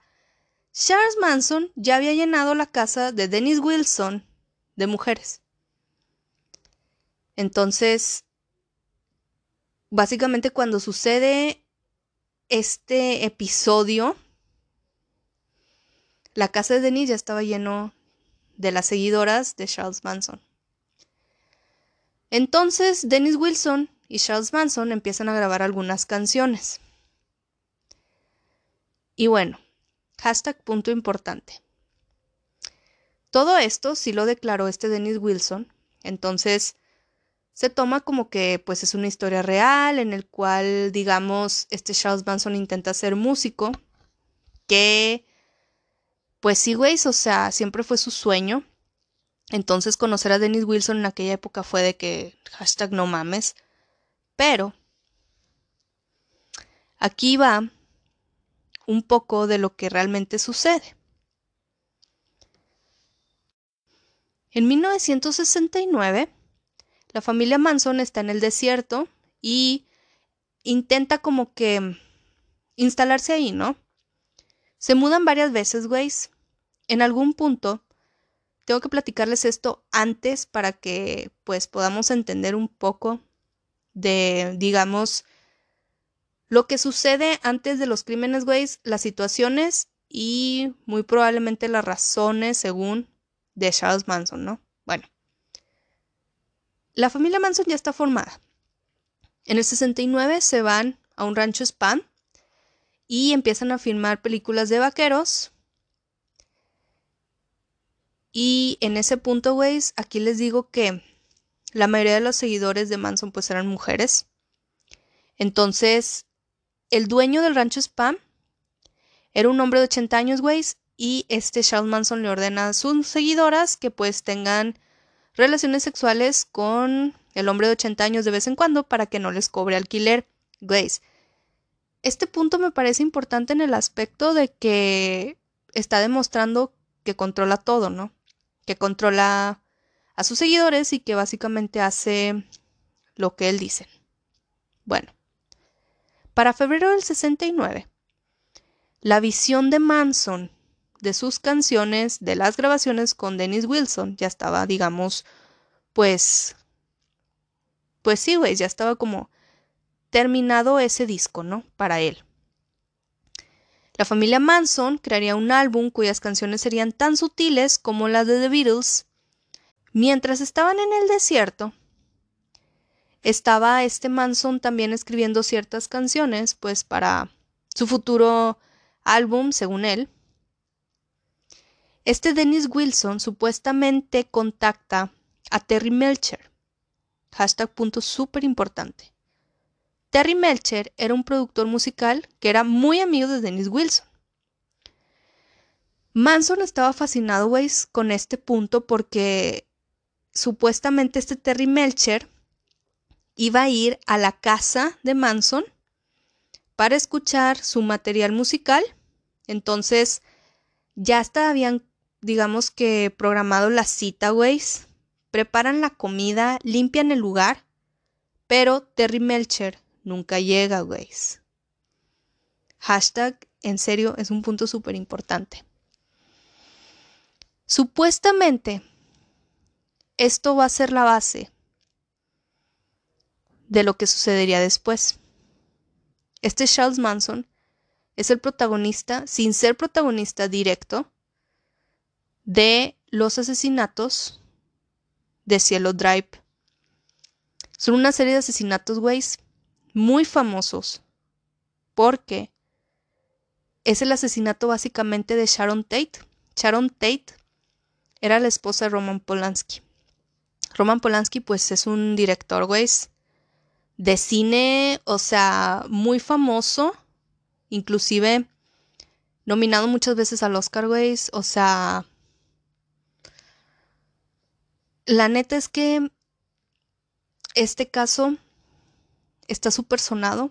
[0.73, 4.23] Charles Manson ya había llenado la casa de Dennis Wilson
[4.77, 5.41] de mujeres.
[7.37, 8.25] Entonces,
[9.89, 11.65] básicamente cuando sucede
[12.51, 14.15] este episodio,
[16.35, 17.95] la casa de Dennis ya estaba lleno
[18.59, 20.41] de las seguidoras de Charles Manson.
[22.31, 26.81] Entonces, Dennis Wilson y Charles Manson empiezan a grabar algunas canciones.
[29.15, 29.59] Y bueno,
[30.21, 31.63] hashtag punto importante.
[33.31, 36.77] Todo esto sí lo declaró este Dennis Wilson, entonces
[37.53, 42.25] se toma como que pues es una historia real en el cual digamos este Charles
[42.27, 43.73] Manson intenta ser músico,
[44.67, 45.27] que
[46.41, 48.63] pues sí, güey, o sea, siempre fue su sueño
[49.51, 53.55] Entonces conocer a Dennis Wilson en aquella época fue de que hashtag no mames.
[54.35, 54.75] Pero
[56.99, 57.69] aquí va
[58.87, 60.97] un poco de lo que realmente sucede.
[64.51, 66.31] En 1969,
[67.13, 69.07] la familia Manson está en el desierto
[69.43, 69.87] y
[70.63, 71.99] intenta como que
[72.75, 73.77] instalarse ahí, ¿no?
[74.79, 76.31] Se mudan varias veces, güeyes.
[76.89, 77.83] En algún punto,
[78.67, 83.21] tengo que platicarles esto antes para que pues podamos entender un poco
[83.95, 85.25] de, digamos,
[86.49, 92.59] lo que sucede antes de los crímenes, güeyes, las situaciones y muy probablemente las razones
[92.59, 93.09] según
[93.55, 94.61] de Charles Manson, ¿no?
[94.85, 95.05] Bueno,
[96.95, 98.41] la familia Manson ya está formada.
[99.45, 102.03] En el 69 se van a un rancho spam
[103.07, 105.53] y empiezan a filmar películas de vaqueros.
[108.39, 111.03] Y en ese punto, güeyes, aquí les digo que
[111.73, 114.27] la mayoría de los seguidores de Manson pues eran mujeres.
[115.39, 116.27] Entonces,
[116.91, 118.19] el dueño del rancho Spam
[119.33, 123.07] era un hombre de 80 años, güeyes, y este Charles Manson le ordena a sus
[123.07, 124.79] seguidoras que pues tengan
[125.33, 129.33] relaciones sexuales con el hombre de 80 años de vez en cuando para que no
[129.33, 130.29] les cobre alquiler.
[130.61, 131.01] Güeyes,
[132.03, 135.39] este punto me parece importante en el aspecto de que
[135.73, 138.13] está demostrando que controla todo, ¿no?
[138.67, 139.63] Que controla
[140.15, 142.45] a sus seguidores y que básicamente hace
[143.15, 143.89] lo que él dice.
[144.85, 145.13] Bueno,
[146.35, 147.89] para febrero del 69,
[149.01, 150.51] la visión de Manson
[151.01, 155.25] de sus canciones, de las grabaciones con Dennis Wilson, ya estaba, digamos,
[155.93, 156.57] pues,
[158.03, 159.31] pues sí, güey, ya estaba como
[160.11, 161.65] terminado ese disco, ¿no?
[161.77, 162.26] Para él.
[163.99, 168.51] La familia Manson crearía un álbum cuyas canciones serían tan sutiles como las de The
[168.51, 169.07] Beatles.
[169.93, 171.73] Mientras estaban en el desierto,
[173.23, 177.31] estaba este Manson también escribiendo ciertas canciones, pues para
[177.75, 178.59] su futuro
[179.03, 180.11] álbum, según él.
[182.05, 185.11] Este Dennis Wilson supuestamente contacta
[185.51, 186.51] a Terry Melcher.
[187.33, 189.16] Hashtag punto súper importante.
[190.11, 194.07] Terry Melcher era un productor musical que era muy amigo de Dennis Wilson.
[196.13, 199.67] Manson estaba fascinado, Weiss, con este punto porque
[200.33, 202.29] supuestamente este Terry Melcher
[203.35, 205.65] iba a ir a la casa de Manson
[206.75, 208.83] para escuchar su material musical.
[209.47, 210.23] Entonces,
[210.95, 211.85] ya hasta habían,
[212.23, 214.87] digamos que, programado la cita, Weiss.
[215.31, 217.67] Preparan la comida, limpian el lugar,
[218.47, 221.11] pero Terry Melcher nunca llega, güey.
[222.79, 225.65] Hashtag, en serio, es un punto súper importante.
[227.67, 228.83] Supuestamente,
[230.17, 231.51] esto va a ser la base
[233.69, 235.19] de lo que sucedería después.
[236.43, 237.47] Este Charles Manson
[238.15, 241.11] es el protagonista, sin ser protagonista directo,
[242.45, 244.41] de los asesinatos
[245.45, 246.29] de Cielo Drive.
[247.77, 249.39] Son una serie de asesinatos, güeyes,
[249.97, 251.01] muy famosos
[251.95, 252.53] porque
[253.85, 256.21] es el asesinato básicamente de Sharon Tate.
[256.55, 257.25] Sharon Tate
[258.21, 259.81] era la esposa de Roman Polanski.
[260.75, 262.87] Roman Polanski pues es un director, güey,
[263.97, 266.95] de cine, o sea, muy famoso,
[267.71, 268.45] inclusive
[269.47, 272.05] nominado muchas veces al Oscar, güey, o sea,
[275.07, 276.11] la neta es que
[277.55, 278.37] este caso
[279.49, 280.51] está súper sonado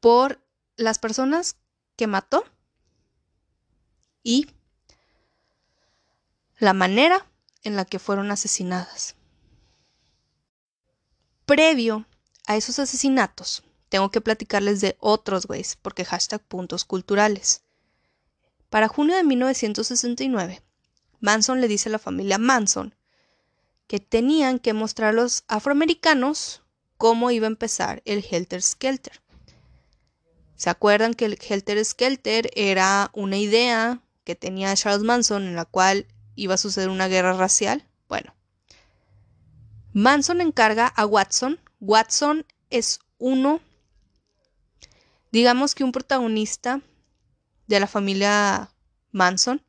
[0.00, 0.40] por
[0.76, 1.56] las personas
[1.96, 2.44] que mató
[4.22, 4.48] y
[6.58, 7.26] la manera
[7.62, 9.16] en la que fueron asesinadas.
[11.46, 12.06] Previo
[12.46, 17.62] a esos asesinatos, tengo que platicarles de otros güeyes, porque hashtag puntos culturales.
[18.70, 20.62] Para junio de 1969,
[21.20, 22.94] Manson le dice a la familia Manson
[23.86, 26.63] que tenían que mostrar a los afroamericanos
[27.04, 29.20] cómo iba a empezar el Helter Skelter.
[30.56, 35.66] ¿Se acuerdan que el Helter Skelter era una idea que tenía Charles Manson en la
[35.66, 37.86] cual iba a suceder una guerra racial?
[38.08, 38.34] Bueno,
[39.92, 41.60] Manson encarga a Watson.
[41.78, 43.60] Watson es uno,
[45.30, 46.80] digamos que un protagonista
[47.66, 48.70] de la familia
[49.12, 49.62] Manson.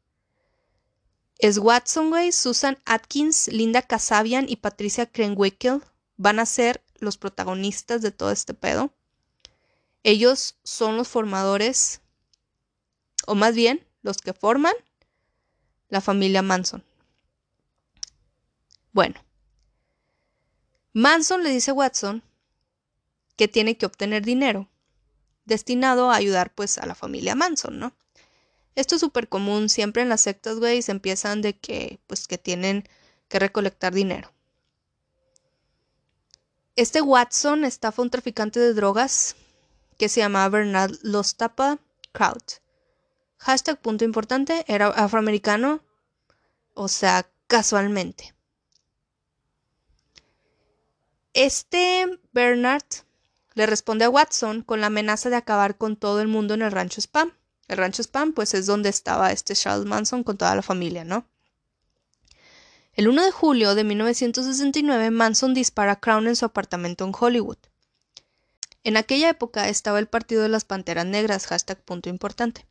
[1.40, 5.84] Es Watson, güey, Susan Atkins, Linda Kasabian y Patricia Krenwickel
[6.16, 8.92] van a ser los protagonistas de todo este pedo.
[10.04, 12.02] Ellos son los formadores,
[13.26, 14.76] o más bien, los que forman
[15.90, 16.84] la familia Manson.
[18.92, 19.16] Bueno,
[20.94, 22.24] Manson le dice a Watson
[23.36, 24.70] que tiene que obtener dinero
[25.46, 27.94] destinado a ayudar pues a la familia Manson, ¿no?
[28.76, 32.38] Esto es súper común, siempre en las sectas, güey, se empiezan de que pues que
[32.38, 32.88] tienen
[33.30, 34.32] que recolectar dinero.
[36.78, 39.38] Este Watson estafa un traficante de drogas
[39.98, 41.80] que se llamaba Bernard Lostapa
[42.12, 42.56] Kraut.
[43.38, 45.82] Hashtag punto importante, era afroamericano,
[46.74, 48.36] o sea, casualmente.
[51.34, 52.84] Este Bernard
[53.54, 56.74] le responde a Watson con la amenaza de acabar con todo el mundo en el
[56.74, 57.32] rancho Spam.
[57.70, 61.26] El rancho Spam, pues es donde estaba este Charles Manson con toda la familia, ¿no?
[62.96, 67.58] El 1 de julio de 1969, Manson dispara a Crown en su apartamento en Hollywood.
[68.84, 72.66] En aquella época estaba el Partido de las Panteras Negras, hashtag punto importante.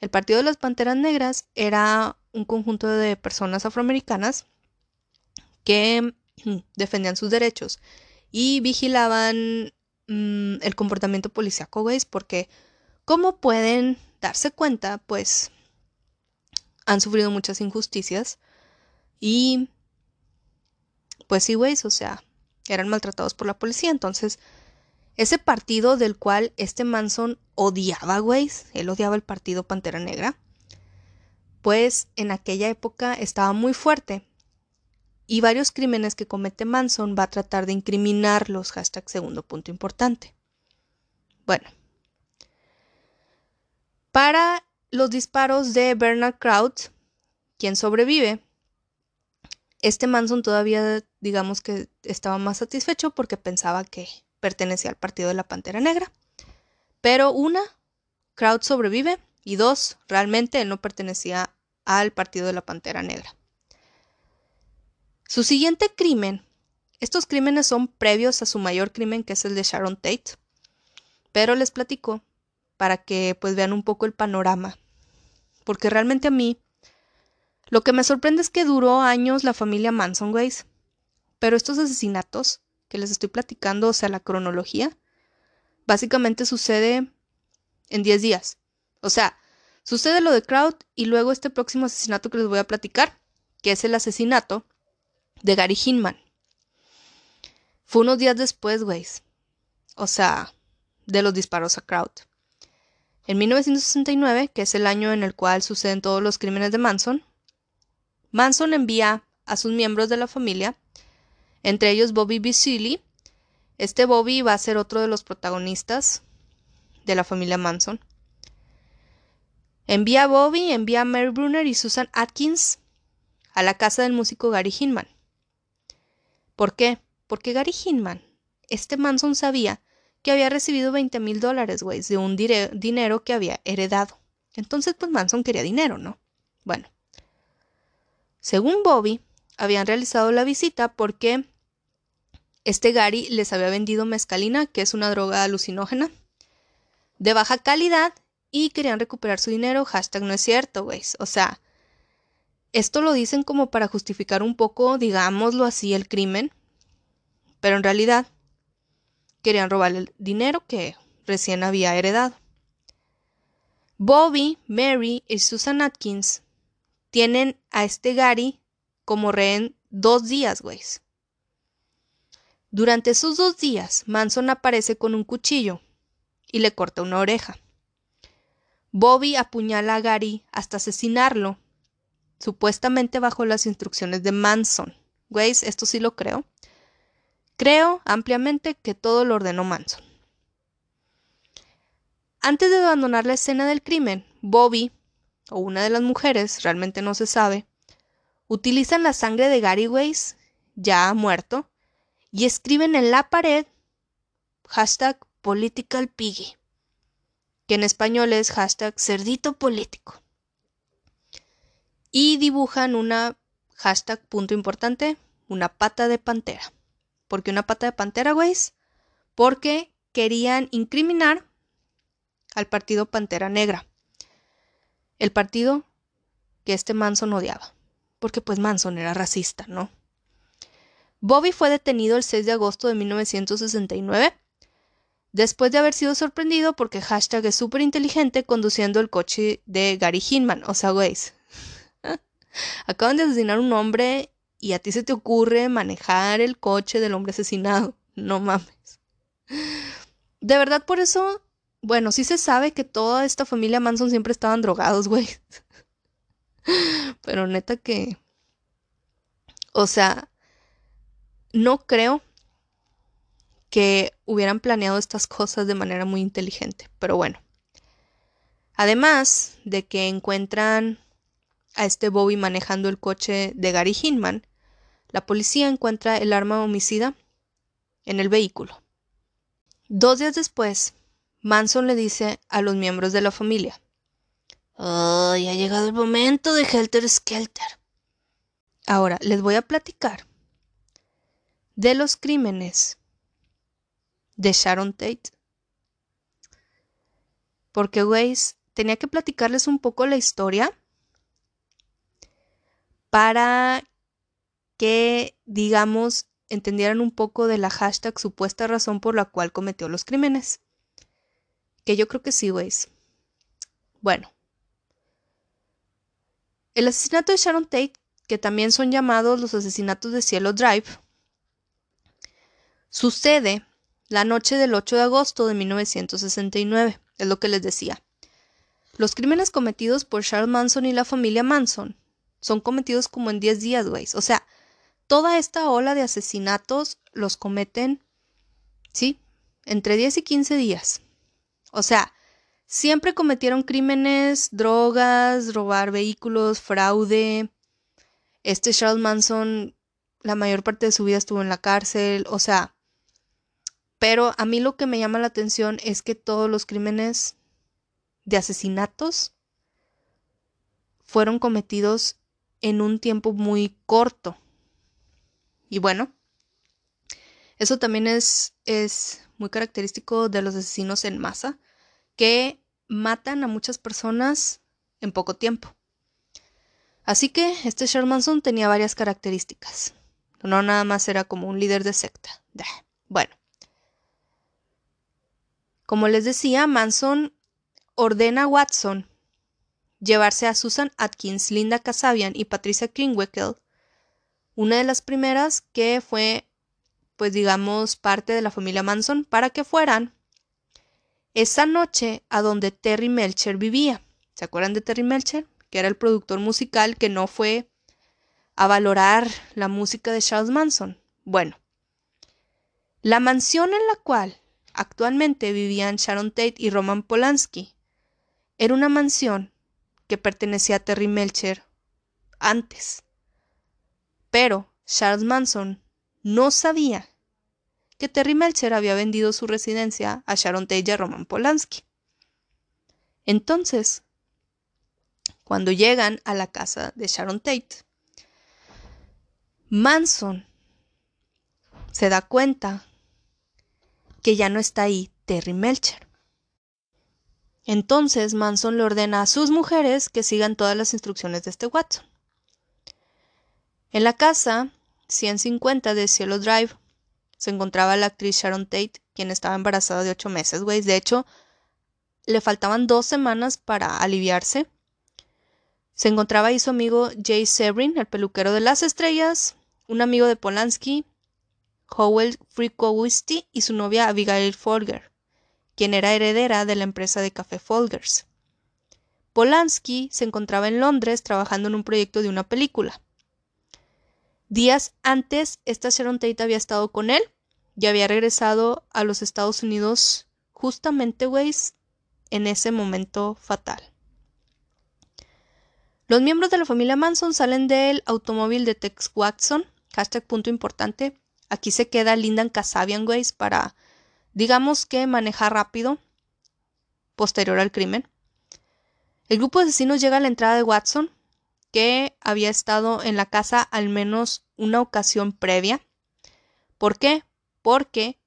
[0.00, 4.46] El Partido de las Panteras Negras era un conjunto de personas afroamericanas
[5.64, 6.14] que
[6.76, 7.80] defendían sus derechos
[8.30, 9.72] y vigilaban
[10.10, 12.48] Mm, el comportamiento policíaco, güey, porque
[13.04, 15.52] como pueden darse cuenta, pues
[16.84, 18.40] han sufrido muchas injusticias
[19.20, 19.68] y
[21.26, 22.24] pues sí, güey, o sea,
[22.68, 24.40] eran maltratados por la policía, entonces
[25.16, 30.36] ese partido del cual este Manson odiaba, güey, él odiaba el partido Pantera Negra,
[31.62, 34.26] pues en aquella época estaba muy fuerte
[35.30, 38.72] y varios crímenes que comete Manson va a tratar de incriminarlos.
[38.72, 40.34] Hashtag segundo punto importante.
[41.46, 41.68] Bueno.
[44.10, 46.80] Para los disparos de Bernard Kraut,
[47.58, 48.42] quien sobrevive,
[49.82, 54.08] este Manson todavía, digamos que estaba más satisfecho porque pensaba que
[54.40, 56.12] pertenecía al partido de la Pantera Negra.
[57.00, 57.60] Pero una,
[58.34, 61.50] Kraut sobrevive y dos, realmente él no pertenecía
[61.84, 63.34] al partido de la Pantera Negra.
[65.26, 66.42] Su siguiente crimen,
[66.98, 70.34] estos crímenes son previos a su mayor crimen que es el de Sharon Tate,
[71.32, 72.20] pero les platico
[72.76, 74.76] para que pues vean un poco el panorama,
[75.64, 76.58] porque realmente a mí
[77.70, 80.66] lo que me sorprende es que duró años la familia Manson, Ways,
[81.38, 84.96] pero estos asesinatos que les estoy platicando, o sea, la cronología,
[85.86, 87.10] básicamente sucede
[87.88, 88.58] en 10 días.
[89.00, 89.38] O sea,
[89.84, 93.18] sucede lo de Crowd y luego este próximo asesinato que les voy a platicar,
[93.62, 94.66] que es el asesinato
[95.42, 96.20] de Gary Hinman.
[97.84, 99.06] Fue unos días después, güey.
[99.94, 100.52] O sea,
[101.06, 102.20] de los disparos a Kraut.
[103.26, 107.24] En 1969, que es el año en el cual suceden todos los crímenes de Manson,
[108.32, 110.76] Manson envía a sus miembros de la familia,
[111.62, 113.02] entre ellos Bobby Bisili.
[113.78, 116.22] Este Bobby va a ser otro de los protagonistas
[117.04, 118.00] de la familia Manson.
[119.86, 122.78] Envía a Bobby, envía a Mary Brunner y Susan Atkins
[123.52, 125.08] a la casa del músico Gary Hinman.
[126.54, 126.98] ¿Por qué?
[127.26, 128.22] Porque Gary Hinman,
[128.68, 129.80] este Manson sabía
[130.22, 134.18] que había recibido 20 mil dólares, güey, de un dinero que había heredado.
[134.54, 136.18] Entonces, pues Manson quería dinero, ¿no?
[136.64, 136.88] Bueno.
[138.40, 139.20] Según Bobby,
[139.56, 141.44] habían realizado la visita porque
[142.64, 146.10] este Gary les había vendido mezcalina, que es una droga alucinógena,
[147.18, 148.14] de baja calidad
[148.50, 149.84] y querían recuperar su dinero.
[149.84, 151.02] Hashtag no es cierto, güey.
[151.18, 151.60] O sea,
[152.72, 156.50] esto lo dicen como para justificar un poco, digámoslo así, el crimen,
[157.60, 158.26] pero en realidad
[159.42, 162.34] querían robar el dinero que recién había heredado.
[163.98, 166.42] Bobby, Mary y Susan Atkins
[167.10, 168.60] tienen a este Gary
[169.04, 170.80] como rehén dos días, güey.
[172.70, 175.80] Durante esos dos días, Manson aparece con un cuchillo
[176.50, 177.58] y le corta una oreja.
[178.92, 181.58] Bobby apuñala a Gary hasta asesinarlo
[182.38, 184.94] supuestamente bajo las instrucciones de Manson.
[185.28, 186.44] Güeyes, esto sí lo creo.
[187.56, 190.02] Creo ampliamente que todo lo ordenó Manson.
[192.40, 194.90] Antes de abandonar la escena del crimen, Bobby,
[195.50, 197.66] o una de las mujeres, realmente no se sabe,
[198.48, 200.36] utilizan la sangre de Gary Weiss,
[200.74, 201.68] ya muerto,
[202.32, 203.66] y escriben en la pared
[204.68, 206.56] hashtag political piggy,
[207.66, 210.22] que en español es hashtag cerdito político
[212.10, 213.36] y dibujan una
[213.76, 215.16] hashtag punto importante,
[215.48, 216.72] una pata de pantera.
[217.28, 218.74] ¿Por qué una pata de pantera, güeyes?
[219.34, 221.46] Porque querían incriminar
[222.54, 223.86] al partido Pantera Negra.
[225.20, 225.84] El partido
[226.64, 227.72] que este Manson odiaba.
[228.18, 229.90] Porque pues Manson era racista, ¿no?
[231.20, 234.34] Bobby fue detenido el 6 de agosto de 1969
[235.32, 240.22] después de haber sido sorprendido porque hashtag es súper inteligente conduciendo el coche de Gary
[240.28, 240.64] Hinman.
[240.66, 241.34] O sea, güeyes,
[242.86, 247.14] Acaban de asesinar un hombre y a ti se te ocurre manejar el coche del
[247.14, 247.94] hombre asesinado.
[248.14, 249.00] No mames.
[250.40, 251.42] De verdad, por eso,
[251.82, 255.28] bueno, sí se sabe que toda esta familia Manson siempre estaban drogados, güey.
[257.22, 258.16] Pero neta que...
[259.72, 260.28] O sea,
[261.52, 262.22] no creo
[263.70, 267.40] que hubieran planeado estas cosas de manera muy inteligente, pero bueno.
[268.74, 270.98] Además de que encuentran
[271.76, 274.46] a este Bobby manejando el coche de Gary Hinman,
[275.10, 277.14] la policía encuentra el arma homicida
[278.04, 278.82] en el vehículo.
[279.88, 280.94] Dos días después,
[281.42, 283.80] Manson le dice a los miembros de la familia,
[284.82, 287.78] Oh, ya ha llegado el momento de Helter Skelter.
[288.86, 290.26] Ahora les voy a platicar
[291.76, 292.96] de los crímenes
[294.36, 295.32] de Sharon Tate.
[297.72, 300.72] Porque, güeyes, tenía que platicarles un poco la historia
[303.10, 303.84] para
[304.78, 310.06] que, digamos, entendieran un poco de la hashtag supuesta razón por la cual cometió los
[310.06, 310.60] crímenes.
[311.90, 312.86] Que yo creo que sí, güeyes.
[314.00, 314.32] Bueno.
[316.76, 317.94] El asesinato de Sharon Tate,
[318.28, 320.84] que también son llamados los asesinatos de Cielo Drive,
[322.90, 323.66] sucede
[324.06, 328.00] la noche del 8 de agosto de 1969, es lo que les decía.
[328.96, 331.96] Los crímenes cometidos por Charles Manson y la familia Manson
[332.40, 334.06] son cometidos como en 10 días, güey.
[334.14, 334.46] O sea,
[335.08, 338.00] toda esta ola de asesinatos los cometen,
[338.92, 339.18] ¿sí?
[339.64, 341.00] Entre 10 y 15 días.
[341.70, 342.12] O sea,
[342.66, 347.50] siempre cometieron crímenes, drogas, robar vehículos, fraude.
[348.42, 349.74] Este Charles Manson,
[350.22, 352.24] la mayor parte de su vida estuvo en la cárcel.
[352.28, 352.74] O sea,
[353.98, 357.36] pero a mí lo que me llama la atención es que todos los crímenes
[358.24, 359.34] de asesinatos
[361.04, 362.16] fueron cometidos
[362.60, 364.36] en un tiempo muy corto.
[365.68, 366.12] Y bueno,
[367.58, 371.58] eso también es, es muy característico de los asesinos en masa,
[372.14, 374.60] que matan a muchas personas
[375.00, 375.74] en poco tiempo.
[377.04, 379.94] Así que este Shermanson tenía varias características.
[380.42, 382.30] No nada más era como un líder de secta.
[383.08, 383.34] Bueno,
[385.86, 387.32] como les decía, Manson
[387.96, 389.08] ordena a Watson
[390.00, 393.56] llevarse a Susan Atkins, Linda Kasabian y Patricia Kingwickel,
[394.54, 396.46] una de las primeras que fue,
[397.20, 400.14] pues digamos, parte de la familia Manson, para que fueran
[401.34, 404.02] esa noche a donde Terry Melcher vivía.
[404.32, 405.46] ¿Se acuerdan de Terry Melcher?
[405.68, 407.68] Que era el productor musical que no fue
[408.56, 410.98] a valorar la música de Charles Manson.
[411.24, 411.58] Bueno,
[413.02, 414.40] la mansión en la cual
[414.72, 417.74] Actualmente vivían Sharon Tate y Roman Polanski.
[418.56, 419.52] Era una mansión
[420.06, 421.64] que pertenecía a Terry Melcher
[422.38, 423.02] antes.
[424.30, 425.82] Pero Charles Manson
[426.22, 427.09] no sabía
[428.00, 431.84] que Terry Melcher había vendido su residencia a Sharon Tate y a Roman Polanski.
[433.26, 434.02] Entonces,
[435.44, 437.84] cuando llegan a la casa de Sharon Tate,
[439.68, 440.46] Manson
[441.92, 442.86] se da cuenta
[444.22, 446.08] que ya no está ahí Terry Melcher.
[447.66, 452.06] Entonces Manson le ordena a sus mujeres que sigan todas las instrucciones de este Watson.
[453.92, 454.70] En la casa
[455.08, 456.79] 150 de Cielo Drive
[457.40, 460.82] se encontraba la actriz Sharon Tate, quien estaba embarazada de ocho meses, güey.
[460.82, 461.24] De hecho,
[462.26, 464.66] le faltaban dos semanas para aliviarse.
[465.94, 470.36] Se encontraba ahí su amigo Jay Severin, el peluquero de las estrellas, un amigo de
[470.36, 471.06] Polanski,
[471.88, 475.10] Howell Frikowisti y su novia Abigail Folger,
[475.76, 478.26] quien era heredera de la empresa de café Folgers.
[479.32, 483.00] Polanski se encontraba en Londres trabajando en un proyecto de una película.
[484.50, 487.22] Días antes, esta Sharon Tate había estado con él
[487.76, 491.76] y había regresado a los Estados Unidos justamente, Weiss,
[492.28, 493.80] en ese momento fatal.
[496.08, 501.20] Los miembros de la familia Manson salen del automóvil de Tex Watson, hashtag punto importante,
[501.50, 503.74] Aquí se queda Lindan Kasabian, güey, para,
[504.34, 505.98] digamos que manejar rápido,
[507.16, 508.08] posterior al crimen.
[509.28, 511.10] El grupo de asesinos llega a la entrada de Watson,
[511.70, 515.80] que había estado en la casa al menos una ocasión previa.
[516.78, 517.24] ¿Por qué?
[517.62, 518.18] Porque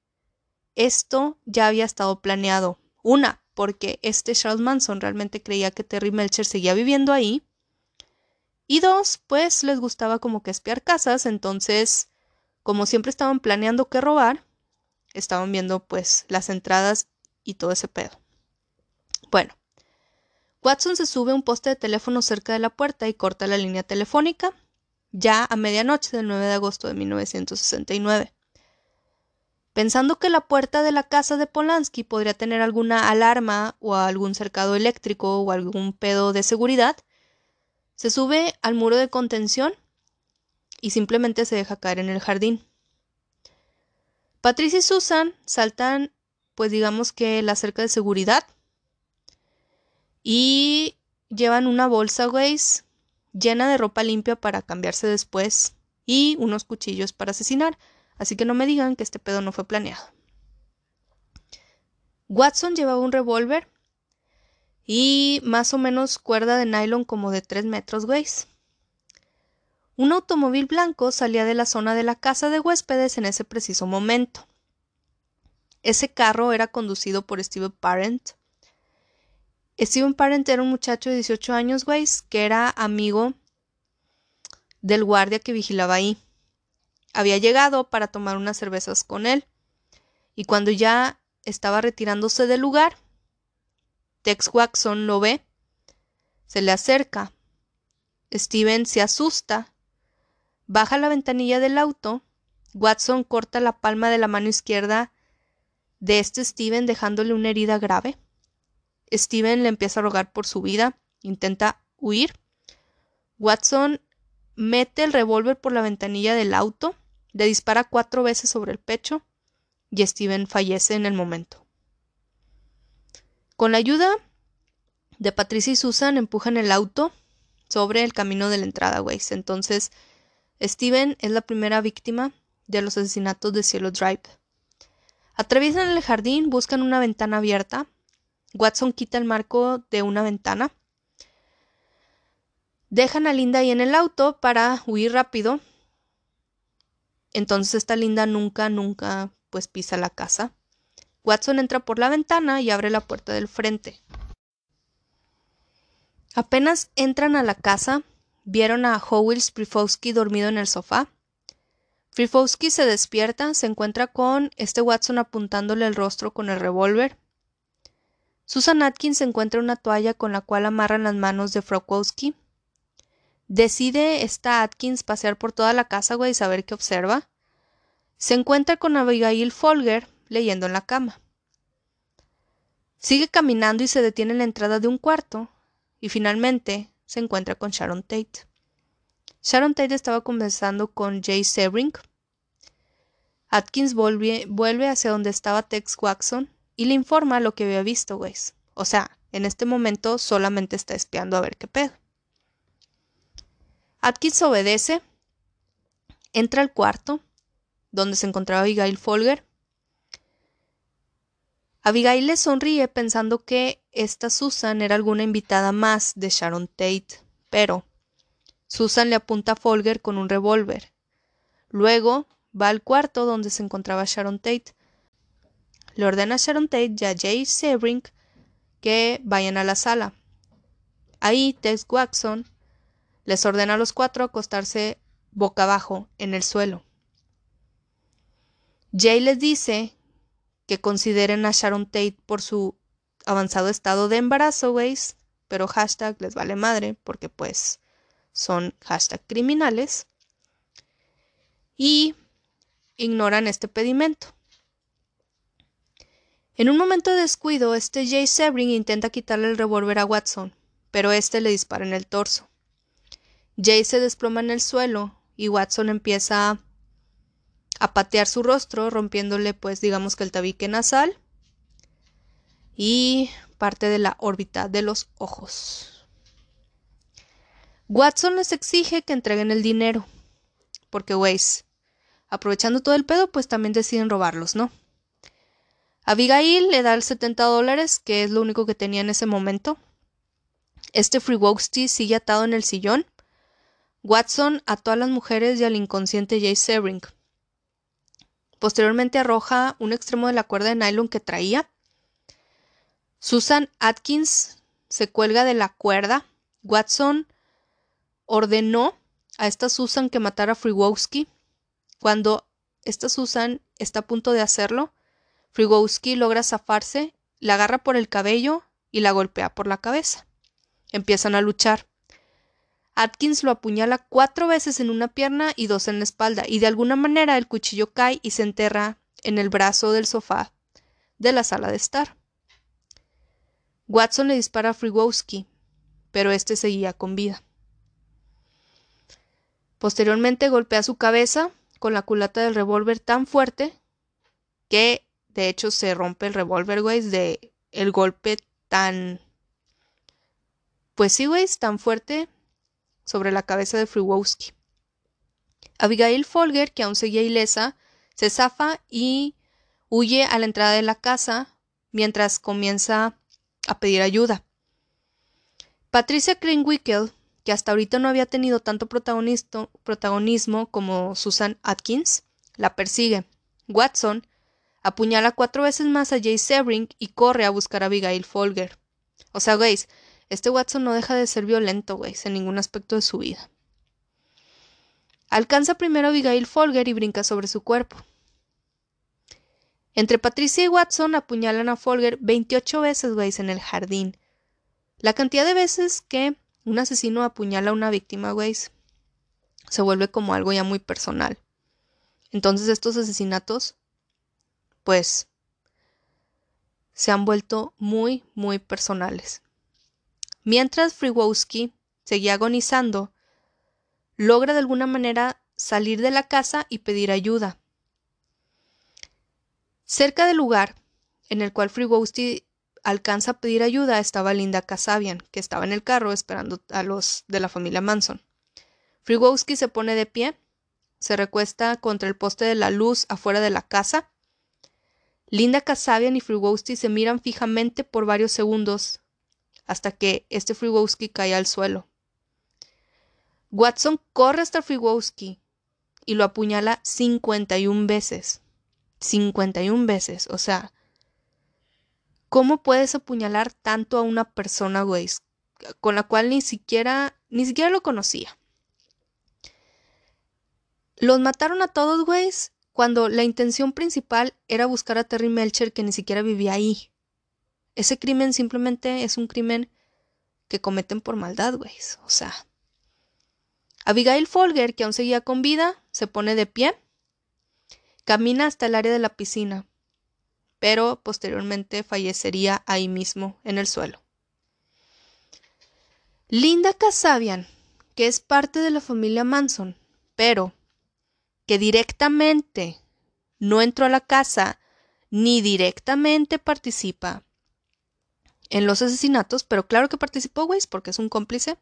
[0.76, 2.78] esto ya había estado planeado.
[3.02, 7.42] Una, porque este Charles Manson realmente creía que Terry Melcher seguía viviendo ahí.
[8.66, 12.08] Y dos, pues les gustaba como que espiar casas, entonces
[12.62, 14.42] como siempre estaban planeando qué robar,
[15.12, 17.08] estaban viendo pues las entradas
[17.44, 18.18] y todo ese pedo.
[19.30, 19.54] Bueno,
[20.64, 23.58] Watson se sube a un poste de teléfono cerca de la puerta y corta la
[23.58, 24.52] línea telefónica.
[25.16, 28.32] ya a medianoche del 9 de agosto de 1969.
[29.72, 34.34] Pensando que la puerta de la casa de Polanski podría tener alguna alarma o algún
[34.34, 36.96] cercado eléctrico o algún pedo de seguridad,
[37.94, 39.72] se sube al muro de contención
[40.80, 42.66] y simplemente se deja caer en el jardín.
[44.40, 46.12] Patricia y Susan saltan,
[46.56, 48.44] pues digamos que la cerca de seguridad
[50.24, 50.96] y
[51.28, 52.82] llevan una bolsa, Waze
[53.34, 55.74] llena de ropa limpia para cambiarse después
[56.06, 57.78] y unos cuchillos para asesinar,
[58.16, 60.02] así que no me digan que este pedo no fue planeado.
[62.28, 63.68] Watson llevaba un revólver
[64.86, 68.26] y más o menos cuerda de nylon como de 3 metros, güey.
[69.96, 73.86] Un automóvil blanco salía de la zona de la casa de huéspedes en ese preciso
[73.86, 74.46] momento.
[75.82, 78.30] Ese carro era conducido por Steve Parent,
[79.78, 83.34] Steven Parent era un muchacho de 18 años, güey, que era amigo
[84.82, 86.18] del guardia que vigilaba ahí.
[87.12, 89.44] Había llegado para tomar unas cervezas con él.
[90.36, 92.96] Y cuando ya estaba retirándose del lugar,
[94.22, 95.42] Tex Watson lo ve,
[96.46, 97.32] se le acerca.
[98.32, 99.72] Steven se asusta,
[100.66, 102.22] baja la ventanilla del auto.
[102.74, 105.12] Watson corta la palma de la mano izquierda
[106.00, 108.18] de este Steven dejándole una herida grave.
[109.12, 112.32] Steven le empieza a rogar por su vida, intenta huir.
[113.38, 114.00] Watson
[114.56, 116.94] mete el revólver por la ventanilla del auto,
[117.32, 119.22] le dispara cuatro veces sobre el pecho
[119.90, 121.66] y Steven fallece en el momento.
[123.56, 124.10] Con la ayuda
[125.18, 127.12] de Patricia y Susan empujan el auto
[127.68, 129.34] sobre el camino de la entrada, Waze.
[129.34, 129.90] Entonces,
[130.60, 132.32] Steven es la primera víctima
[132.66, 134.22] de los asesinatos de Cielo Drive.
[135.34, 137.86] Atraviesan el jardín, buscan una ventana abierta
[138.54, 140.72] Watson quita el marco de una ventana.
[142.88, 145.60] Dejan a Linda ahí en el auto para huir rápido.
[147.32, 150.52] Entonces esta Linda nunca, nunca pues pisa la casa.
[151.24, 154.00] Watson entra por la ventana y abre la puerta del frente.
[156.36, 158.02] Apenas entran a la casa,
[158.44, 161.08] vieron a Howell Sprifowski dormido en el sofá.
[162.12, 167.16] Sprifowski se despierta, se encuentra con este Watson apuntándole el rostro con el revólver.
[168.46, 172.34] Susan Atkins encuentra una toalla con la cual amarran las manos de Frokowski.
[173.48, 177.28] Decide esta Atkins pasear por toda la casa, y saber qué observa.
[178.18, 181.20] Se encuentra con Abigail Folger leyendo en la cama.
[182.98, 185.48] Sigue caminando y se detiene en la entrada de un cuarto.
[186.00, 188.46] Y finalmente se encuentra con Sharon Tate.
[189.42, 191.92] Sharon Tate estaba conversando con Jay Sebring.
[193.48, 198.16] Atkins vuelve, vuelve hacia donde estaba Tex Watson y le informa lo que había visto,
[198.16, 198.34] güey.
[198.74, 201.92] O sea, en este momento solamente está espiando a ver qué pedo.
[204.00, 205.00] Atkins obedece,
[206.32, 207.20] entra al cuarto
[207.90, 209.44] donde se encontraba Abigail Folger.
[211.82, 217.20] Abigail le sonríe pensando que esta Susan era alguna invitada más de Sharon Tate,
[217.50, 217.84] pero
[218.66, 220.92] Susan le apunta a Folger con un revólver.
[221.70, 222.26] Luego
[222.60, 224.74] va al cuarto donde se encontraba Sharon Tate
[225.94, 228.02] le ordena a Sharon Tate y a Jay Sebring
[228.80, 230.12] que vayan a la sala.
[231.20, 232.46] Ahí Tex Watson
[233.24, 234.98] les ordena a los cuatro acostarse
[235.32, 236.84] boca abajo en el suelo.
[238.96, 239.94] Jay les dice
[240.66, 242.76] que consideren a Sharon Tate por su
[243.26, 245.16] avanzado estado de embarazo, güeyes,
[245.48, 247.80] pero hashtag les vale madre porque pues
[248.32, 250.06] son hashtag criminales
[251.76, 252.14] y
[252.96, 254.34] ignoran este pedimento.
[256.56, 260.54] En un momento de descuido, este Jay Sebring intenta quitarle el revólver a Watson,
[260.92, 262.48] pero este le dispara en el torso.
[263.60, 266.60] Jay se desploma en el suelo y Watson empieza
[267.80, 271.18] a patear su rostro, rompiéndole, pues, digamos que el tabique nasal
[272.76, 276.06] y parte de la órbita de los ojos.
[277.88, 280.06] Watson les exige que entreguen el dinero,
[280.88, 281.64] porque, Weiss,
[282.28, 284.70] aprovechando todo el pedo, pues también deciden robarlos, ¿no?
[286.04, 289.78] Abigail le da el 70 dólares, que es lo único que tenía en ese momento.
[290.92, 293.06] Este Freewowski sigue atado en el sillón.
[294.02, 297.00] Watson ató a las mujeres y al inconsciente Jay Sebring.
[298.58, 301.70] Posteriormente arroja un extremo de la cuerda de nylon que traía.
[303.18, 306.26] Susan Atkins se cuelga de la cuerda.
[306.62, 307.26] Watson
[308.26, 308.94] ordenó
[309.38, 311.26] a esta Susan que matara a Freewowski.
[311.98, 312.46] Cuando
[312.84, 314.92] esta Susan está a punto de hacerlo,
[315.54, 320.26] Frigowski logra zafarse, la agarra por el cabello y la golpea por la cabeza.
[320.90, 321.86] Empiezan a luchar.
[322.96, 326.66] Atkins lo apuñala cuatro veces en una pierna y dos en la espalda, y de
[326.66, 330.52] alguna manera el cuchillo cae y se enterra en el brazo del sofá
[331.18, 332.16] de la sala de estar.
[333.86, 335.46] Watson le dispara a Frigowski,
[336.10, 337.44] pero este seguía con vida.
[339.78, 343.72] Posteriormente golpea su cabeza con la culata del revólver tan fuerte
[344.68, 345.03] que
[345.34, 348.36] de hecho se rompe el revólver, güey, de el golpe
[348.68, 349.20] tan
[350.94, 352.28] pues sí, güey, tan fuerte
[353.04, 354.52] sobre la cabeza de Friwowski.
[355.78, 357.76] Abigail Folger, que aún seguía ilesa,
[358.14, 359.34] se zafa y
[359.88, 361.48] huye a la entrada de la casa
[361.90, 363.18] mientras comienza
[363.66, 364.44] a pedir ayuda.
[365.90, 367.12] Patricia Krenwickel,
[367.44, 372.22] que hasta ahorita no había tenido tanto protagonismo como Susan Atkins,
[372.56, 373.24] la persigue.
[373.68, 374.26] Watson
[374.84, 378.78] apuñala cuatro veces más a Jay Sebring y corre a buscar a Abigail Folger.
[379.32, 379.88] O sea, güeyes,
[380.28, 383.50] este Watson no deja de ser violento, güey, en ningún aspecto de su vida.
[385.30, 387.96] Alcanza primero a Abigail Folger y brinca sobre su cuerpo.
[389.94, 394.16] Entre Patricia y Watson apuñalan a Folger 28 veces, güey, en el jardín.
[394.98, 400.34] La cantidad de veces que un asesino apuñala a una víctima, güey, se vuelve como
[400.34, 401.38] algo ya muy personal.
[402.32, 403.76] Entonces estos asesinatos,
[404.84, 405.28] pues,
[406.92, 409.42] se han vuelto muy, muy personales.
[410.44, 411.74] Mientras Friwowski
[412.04, 413.12] seguía agonizando,
[414.16, 417.58] logra de alguna manera salir de la casa y pedir ayuda.
[419.84, 420.76] Cerca del lugar
[421.28, 422.46] en el cual Friwowski
[422.82, 427.24] alcanza a pedir ayuda estaba Linda Kasabian, que estaba en el carro esperando a los
[427.28, 428.22] de la familia Manson.
[429.02, 430.38] Friwowski se pone de pie,
[430.98, 434.10] se recuesta contra el poste de la luz afuera de la casa.
[435.34, 439.00] Linda Kasabian y Friwowski se miran fijamente por varios segundos
[439.66, 441.88] hasta que este Friwowski cae al suelo.
[443.50, 445.40] Watson corre hasta Friwowski
[446.06, 448.42] y lo apuñala 51 veces.
[449.00, 450.72] 51 veces, o sea,
[452.28, 455.08] ¿cómo puedes apuñalar tanto a una persona, güey,
[455.80, 458.38] con la cual ni siquiera ni siquiera lo conocía?
[460.98, 462.30] Los mataron a todos, güey,
[462.74, 466.90] cuando la intención principal era buscar a Terry Melcher que ni siquiera vivía ahí.
[467.76, 469.70] Ese crimen simplemente es un crimen
[470.48, 471.72] que cometen por maldad, güey.
[472.04, 472.34] O sea.
[473.84, 476.76] Abigail Folger, que aún seguía con vida, se pone de pie,
[478.04, 479.66] camina hasta el área de la piscina,
[480.58, 484.02] pero posteriormente fallecería ahí mismo, en el suelo.
[486.28, 487.46] Linda Kasabian,
[487.94, 489.76] que es parte de la familia Manson,
[490.16, 490.52] pero
[491.46, 492.80] que directamente
[493.38, 494.58] no entró a la casa
[495.10, 497.24] ni directamente participa
[498.50, 501.58] en los asesinatos, pero claro que participó Weiss porque es un cómplice.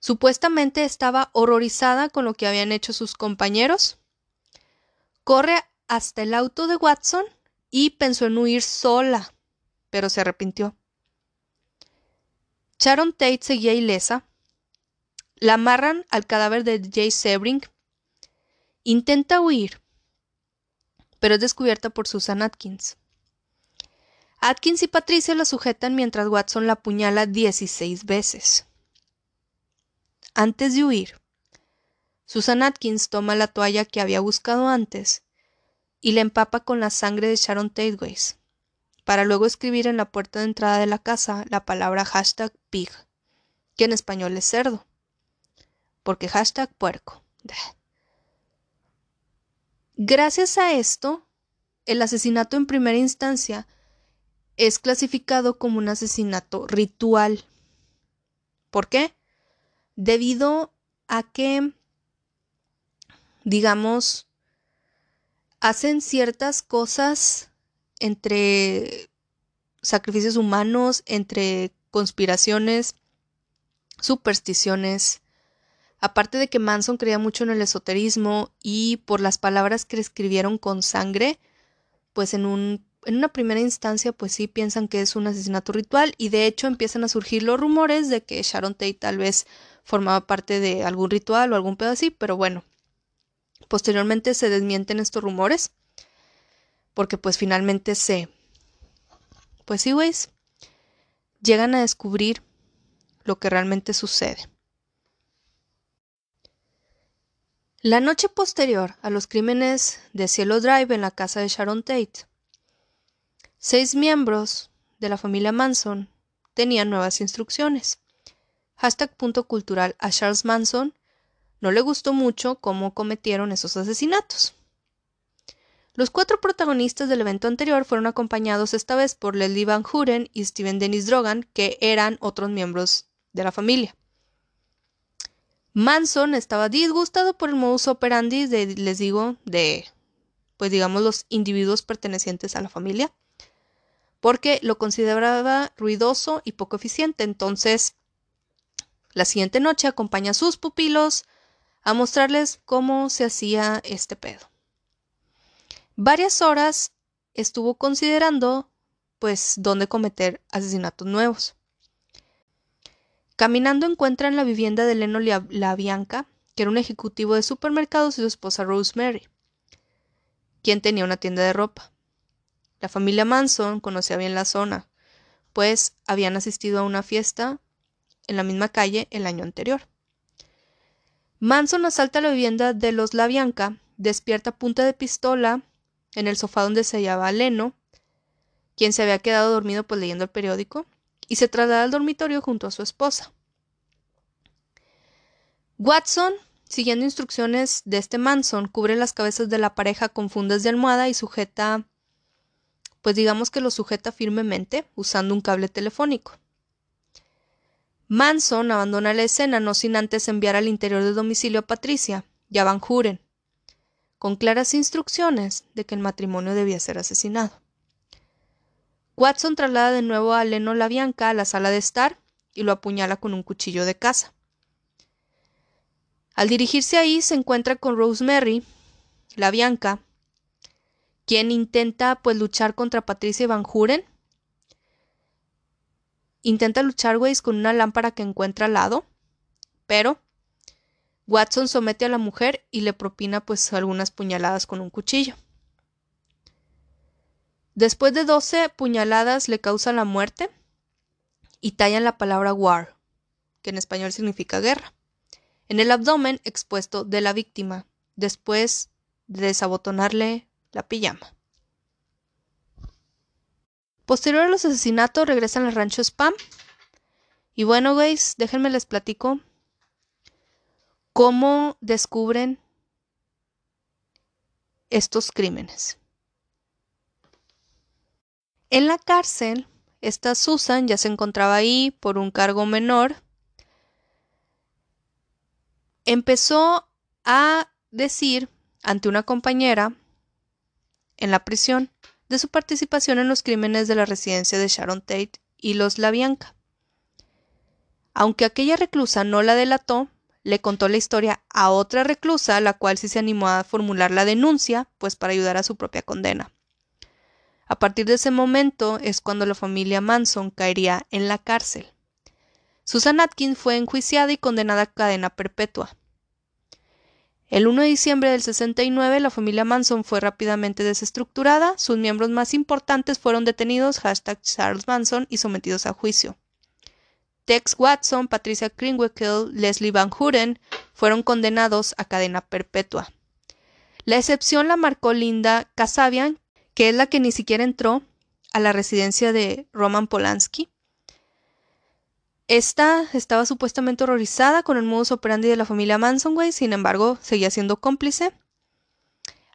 [0.00, 3.98] Supuestamente estaba horrorizada con lo que habían hecho sus compañeros.
[5.24, 7.24] Corre hasta el auto de Watson
[7.70, 9.32] y pensó en huir sola,
[9.90, 10.76] pero se arrepintió.
[12.78, 14.26] Sharon Tate seguía ilesa.
[15.36, 17.62] La amarran al cadáver de Jay Sebring.
[18.86, 19.80] Intenta huir,
[21.18, 22.98] pero es descubierta por Susan Atkins.
[24.40, 28.66] Atkins y Patricia la sujetan mientras Watson la apuñala 16 veces.
[30.34, 31.18] Antes de huir,
[32.26, 35.22] Susan Atkins toma la toalla que había buscado antes
[36.02, 38.36] y la empapa con la sangre de Sharon Tateways,
[39.04, 42.90] para luego escribir en la puerta de entrada de la casa la palabra hashtag pig,
[43.76, 44.84] que en español es cerdo,
[46.02, 47.24] porque hashtag puerco.
[49.96, 51.24] Gracias a esto,
[51.86, 53.68] el asesinato en primera instancia
[54.56, 57.44] es clasificado como un asesinato ritual.
[58.70, 59.14] ¿Por qué?
[59.94, 60.72] Debido
[61.06, 61.72] a que,
[63.44, 64.26] digamos,
[65.60, 67.50] hacen ciertas cosas
[68.00, 69.08] entre
[69.80, 72.96] sacrificios humanos, entre conspiraciones,
[74.00, 75.20] supersticiones.
[76.00, 80.58] Aparte de que Manson creía mucho en el esoterismo y por las palabras que escribieron
[80.58, 81.38] con sangre,
[82.12, 86.14] pues en un en una primera instancia, pues sí piensan que es un asesinato ritual
[86.16, 89.46] y de hecho empiezan a surgir los rumores de que Sharon Tate tal vez
[89.84, 92.64] formaba parte de algún ritual o algún pedo así, pero bueno,
[93.68, 95.72] posteriormente se desmienten estos rumores
[96.94, 98.28] porque pues finalmente se,
[99.64, 100.30] pues sí, güeyes,
[101.42, 102.42] llegan a descubrir
[103.24, 104.48] lo que realmente sucede.
[107.86, 112.24] La noche posterior a los crímenes de Cielo Drive en la casa de Sharon Tate,
[113.58, 114.70] Seis miembros
[115.00, 116.08] de la familia Manson
[116.54, 117.98] tenían nuevas instrucciones.
[118.76, 120.94] hashtag punto cultural a Charles Manson,
[121.60, 124.54] no le gustó mucho cómo cometieron esos asesinatos.
[125.92, 130.46] Los cuatro protagonistas del evento anterior fueron acompañados esta vez por Leslie Van Houten y
[130.46, 133.94] Steven Dennis Drogan, que eran otros miembros de la familia.
[135.74, 139.84] Manson estaba disgustado por el modus operandi de, les digo, de,
[140.56, 143.12] pues digamos, los individuos pertenecientes a la familia,
[144.20, 147.24] porque lo consideraba ruidoso y poco eficiente.
[147.24, 147.96] Entonces,
[149.14, 151.24] la siguiente noche acompaña a sus pupilos
[151.82, 154.48] a mostrarles cómo se hacía este pedo.
[155.96, 156.92] Varias horas
[157.34, 158.70] estuvo considerando,
[159.18, 161.56] pues, dónde cometer asesinatos nuevos.
[163.36, 168.16] Caminando encuentra en la vivienda de Leno La Bianca, que era un ejecutivo de supermercados,
[168.16, 169.26] y su esposa Rosemary,
[170.62, 171.92] quien tenía una tienda de ropa.
[172.80, 174.88] La familia Manson conocía bien la zona,
[175.52, 177.60] pues habían asistido a una fiesta
[178.26, 179.88] en la misma calle el año anterior.
[181.40, 185.62] Manson asalta la vivienda de los La Bianca, despierta punta de pistola
[186.14, 187.74] en el sofá donde se hallaba Leno,
[188.76, 190.86] quien se había quedado dormido pues leyendo el periódico,
[191.28, 193.32] y se traslada al dormitorio junto a su esposa.
[195.78, 196.32] Watson,
[196.68, 201.08] siguiendo instrucciones de este Manson, cubre las cabezas de la pareja con fundas de almohada
[201.08, 201.86] y sujeta,
[203.02, 206.38] pues digamos que lo sujeta firmemente usando un cable telefónico.
[208.08, 212.58] Manson abandona la escena no sin antes enviar al interior del domicilio a Patricia y
[212.58, 213.20] a Van Huren
[214.24, 217.60] con claras instrucciones de que el matrimonio debía ser asesinado.
[219.16, 222.18] Watson traslada de nuevo a Leno la Bianca a la sala de estar
[222.52, 224.32] y lo apuñala con un cuchillo de caza.
[226.34, 228.64] Al dirigirse ahí se encuentra con Rosemary,
[229.36, 230.00] la Bianca,
[231.26, 234.04] quien intenta pues luchar contra Patricia Van Huren.
[236.42, 239.04] Intenta luchar, güey, con una lámpara que encuentra al lado,
[239.86, 240.18] pero
[241.26, 245.36] Watson somete a la mujer y le propina pues algunas puñaladas con un cuchillo.
[247.74, 250.50] Después de doce puñaladas le causa la muerte
[251.60, 252.96] y tallan la palabra war,
[253.62, 254.94] que en español significa guerra,
[255.68, 258.90] en el abdomen expuesto de la víctima, después
[259.26, 261.34] de desabotonarle la pijama.
[264.06, 266.34] Posterior a los asesinatos regresan al rancho Spam.
[267.54, 269.40] Y bueno, guys, déjenme les platico
[271.14, 272.58] ¿Cómo descubren
[274.90, 275.96] estos crímenes?
[278.74, 279.68] En la cárcel,
[280.00, 283.14] esta Susan ya se encontraba ahí por un cargo menor.
[286.04, 286.88] Empezó
[287.24, 288.48] a decir
[288.82, 289.94] ante una compañera
[291.18, 291.88] en la prisión
[292.28, 296.10] de su participación en los crímenes de la residencia de Sharon Tate y los La
[296.10, 296.56] Bianca.
[298.12, 300.08] Aunque aquella reclusa no la delató,
[300.42, 304.24] le contó la historia a otra reclusa, la cual sí se animó a formular la
[304.24, 306.50] denuncia, pues para ayudar a su propia condena.
[307.66, 311.86] A partir de ese momento es cuando la familia Manson caería en la cárcel.
[312.84, 315.96] Susan Atkins fue enjuiciada y condenada a cadena perpetua.
[317.48, 322.52] El 1 de diciembre del 69 la familia Manson fue rápidamente desestructurada, sus miembros más
[322.52, 326.36] importantes fueron detenidos, hashtag Charles Manson, y sometidos a juicio.
[327.44, 330.58] Tex Watson, Patricia Kringwickel, Leslie Van Houten
[330.94, 333.12] fueron condenados a cadena perpetua.
[334.04, 336.40] La excepción la marcó Linda Kasabian,
[336.74, 338.02] que es la que ni siquiera entró
[338.52, 340.68] a la residencia de Roman Polanski.
[342.46, 347.50] Esta estaba supuestamente horrorizada con el modus operandi de la familia Manson, sin embargo, seguía
[347.50, 348.32] siendo cómplice.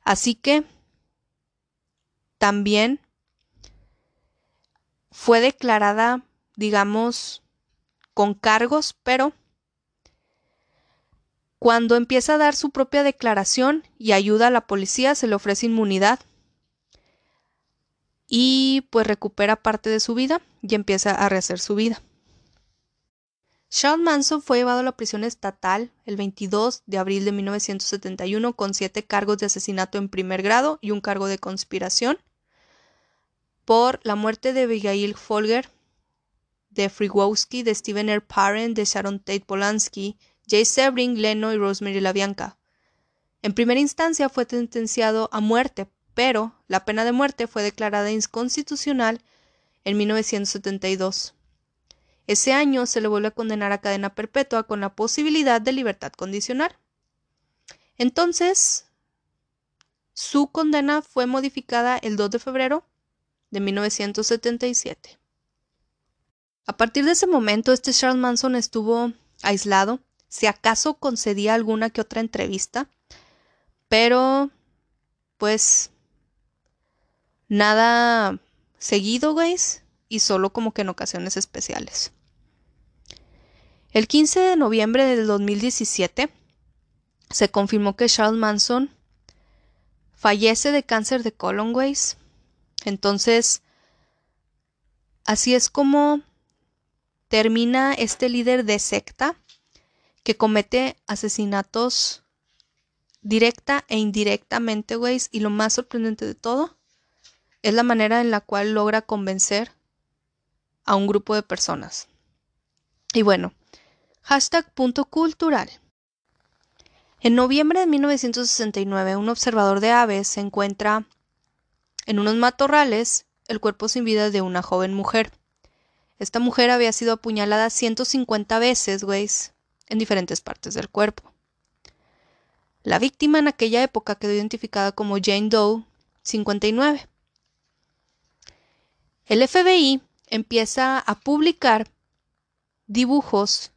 [0.04, 0.64] Así que
[2.40, 3.00] también
[5.12, 6.24] fue declarada,
[6.56, 7.44] digamos,
[8.14, 9.34] con cargos, pero
[11.60, 15.68] cuando empieza a dar su propia declaración y ayuda a la policía, se le ofrece
[15.68, 16.20] inmunidad
[18.30, 22.02] y pues recupera parte de su vida y empieza a rehacer su vida.
[23.68, 28.74] Sean Manson fue llevado a la prisión estatal el 22 de abril de 1971 con
[28.74, 32.18] siete cargos de asesinato en primer grado y un cargo de conspiración
[33.66, 35.70] por la muerte de Abigail Folger,
[36.72, 38.22] de Frigowski, de Steven R.
[38.22, 40.18] Parent, de Sharon Tate Polanski,
[40.48, 42.58] Jay Sebring, Leno y Rosemary LaBianca.
[43.44, 45.88] En primera instancia fue sentenciado a muerte,
[46.20, 49.22] pero la pena de muerte fue declarada inconstitucional
[49.86, 51.34] en 1972.
[52.28, 56.12] Ese año se le vuelve a condenar a cadena perpetua con la posibilidad de libertad
[56.12, 56.76] condicional.
[57.98, 58.88] Entonces,
[60.12, 62.84] su condena fue modificada el 2 de febrero
[63.50, 65.18] de 1977.
[66.66, 72.02] A partir de ese momento, este Charles Manson estuvo aislado, si acaso concedía alguna que
[72.02, 72.90] otra entrevista,
[73.88, 74.50] pero
[75.38, 75.92] pues
[77.50, 78.40] nada
[78.78, 82.12] seguido, güeyes, y solo como que en ocasiones especiales.
[83.92, 86.30] El 15 de noviembre del 2017
[87.30, 88.92] se confirmó que Charles Manson
[90.16, 92.18] fallece de cáncer de colon, güeyes.
[92.86, 93.62] Entonces,
[95.26, 96.22] así es como
[97.28, 99.36] termina este líder de secta
[100.24, 102.24] que comete asesinatos
[103.22, 105.20] directa e indirectamente, güey.
[105.32, 106.79] Y lo más sorprendente de todo
[107.62, 109.72] es la manera en la cual logra convencer
[110.86, 112.08] a un grupo de personas.
[113.14, 113.54] Y bueno,
[114.22, 115.70] hashtag punto cultural.
[117.22, 121.06] En noviembre de 1969, un observador de aves se encuentra
[122.06, 125.32] en unos matorrales el cuerpo sin vida de una joven mujer.
[126.18, 129.30] Esta mujer había sido apuñalada 150 veces, güey,
[129.88, 131.34] en diferentes partes del cuerpo.
[132.84, 135.84] La víctima en aquella época quedó identificada como Jane Doe
[136.24, 137.08] 59.
[139.30, 141.88] El FBI empieza a publicar
[142.88, 143.72] dibujos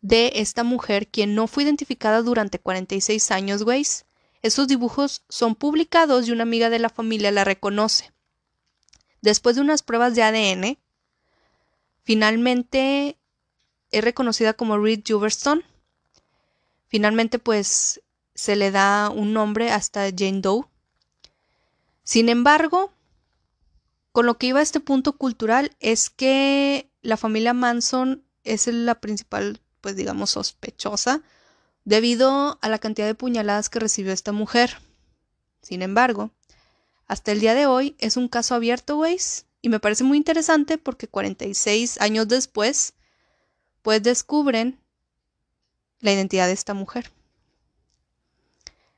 [0.00, 3.84] de esta mujer, quien no fue identificada durante 46 años, güey.
[4.42, 8.12] Esos dibujos son publicados y una amiga de la familia la reconoce.
[9.22, 10.78] Después de unas pruebas de ADN,
[12.04, 13.18] finalmente
[13.90, 15.62] es reconocida como Reed Juverstone.
[16.86, 18.00] Finalmente, pues
[18.36, 20.64] se le da un nombre hasta Jane Doe.
[22.04, 22.92] Sin embargo,
[24.12, 29.00] con lo que iba a este punto cultural es que la familia Manson es la
[29.00, 31.20] principal pues digamos, sospechosa
[31.84, 34.78] debido a la cantidad de puñaladas que recibió esta mujer.
[35.60, 36.30] Sin embargo,
[37.06, 40.78] hasta el día de hoy es un caso abierto, güeyes, y me parece muy interesante
[40.78, 42.94] porque 46 años después,
[43.82, 44.78] pues descubren
[46.00, 47.10] la identidad de esta mujer.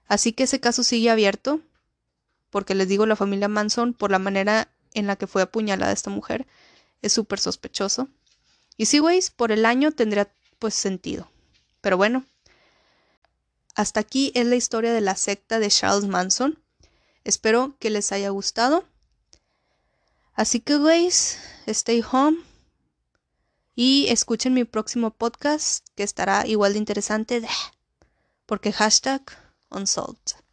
[0.06, 1.60] Así que ese caso sigue abierto,
[2.50, 6.10] porque les digo, la familia Manson, por la manera en la que fue apuñalada esta
[6.10, 6.46] mujer,
[7.02, 8.08] es súper sospechoso.
[8.76, 11.30] Y güeyes, por el año tendría pues sentido.
[11.80, 12.24] Pero bueno,
[13.74, 16.58] hasta aquí es la historia de la secta de Charles Manson.
[17.24, 18.84] Espero que les haya gustado.
[20.34, 22.38] Así que, guys, stay home
[23.76, 27.42] y escuchen mi próximo podcast que estará igual de interesante
[28.46, 29.22] porque hashtag
[29.70, 30.43] unsolved.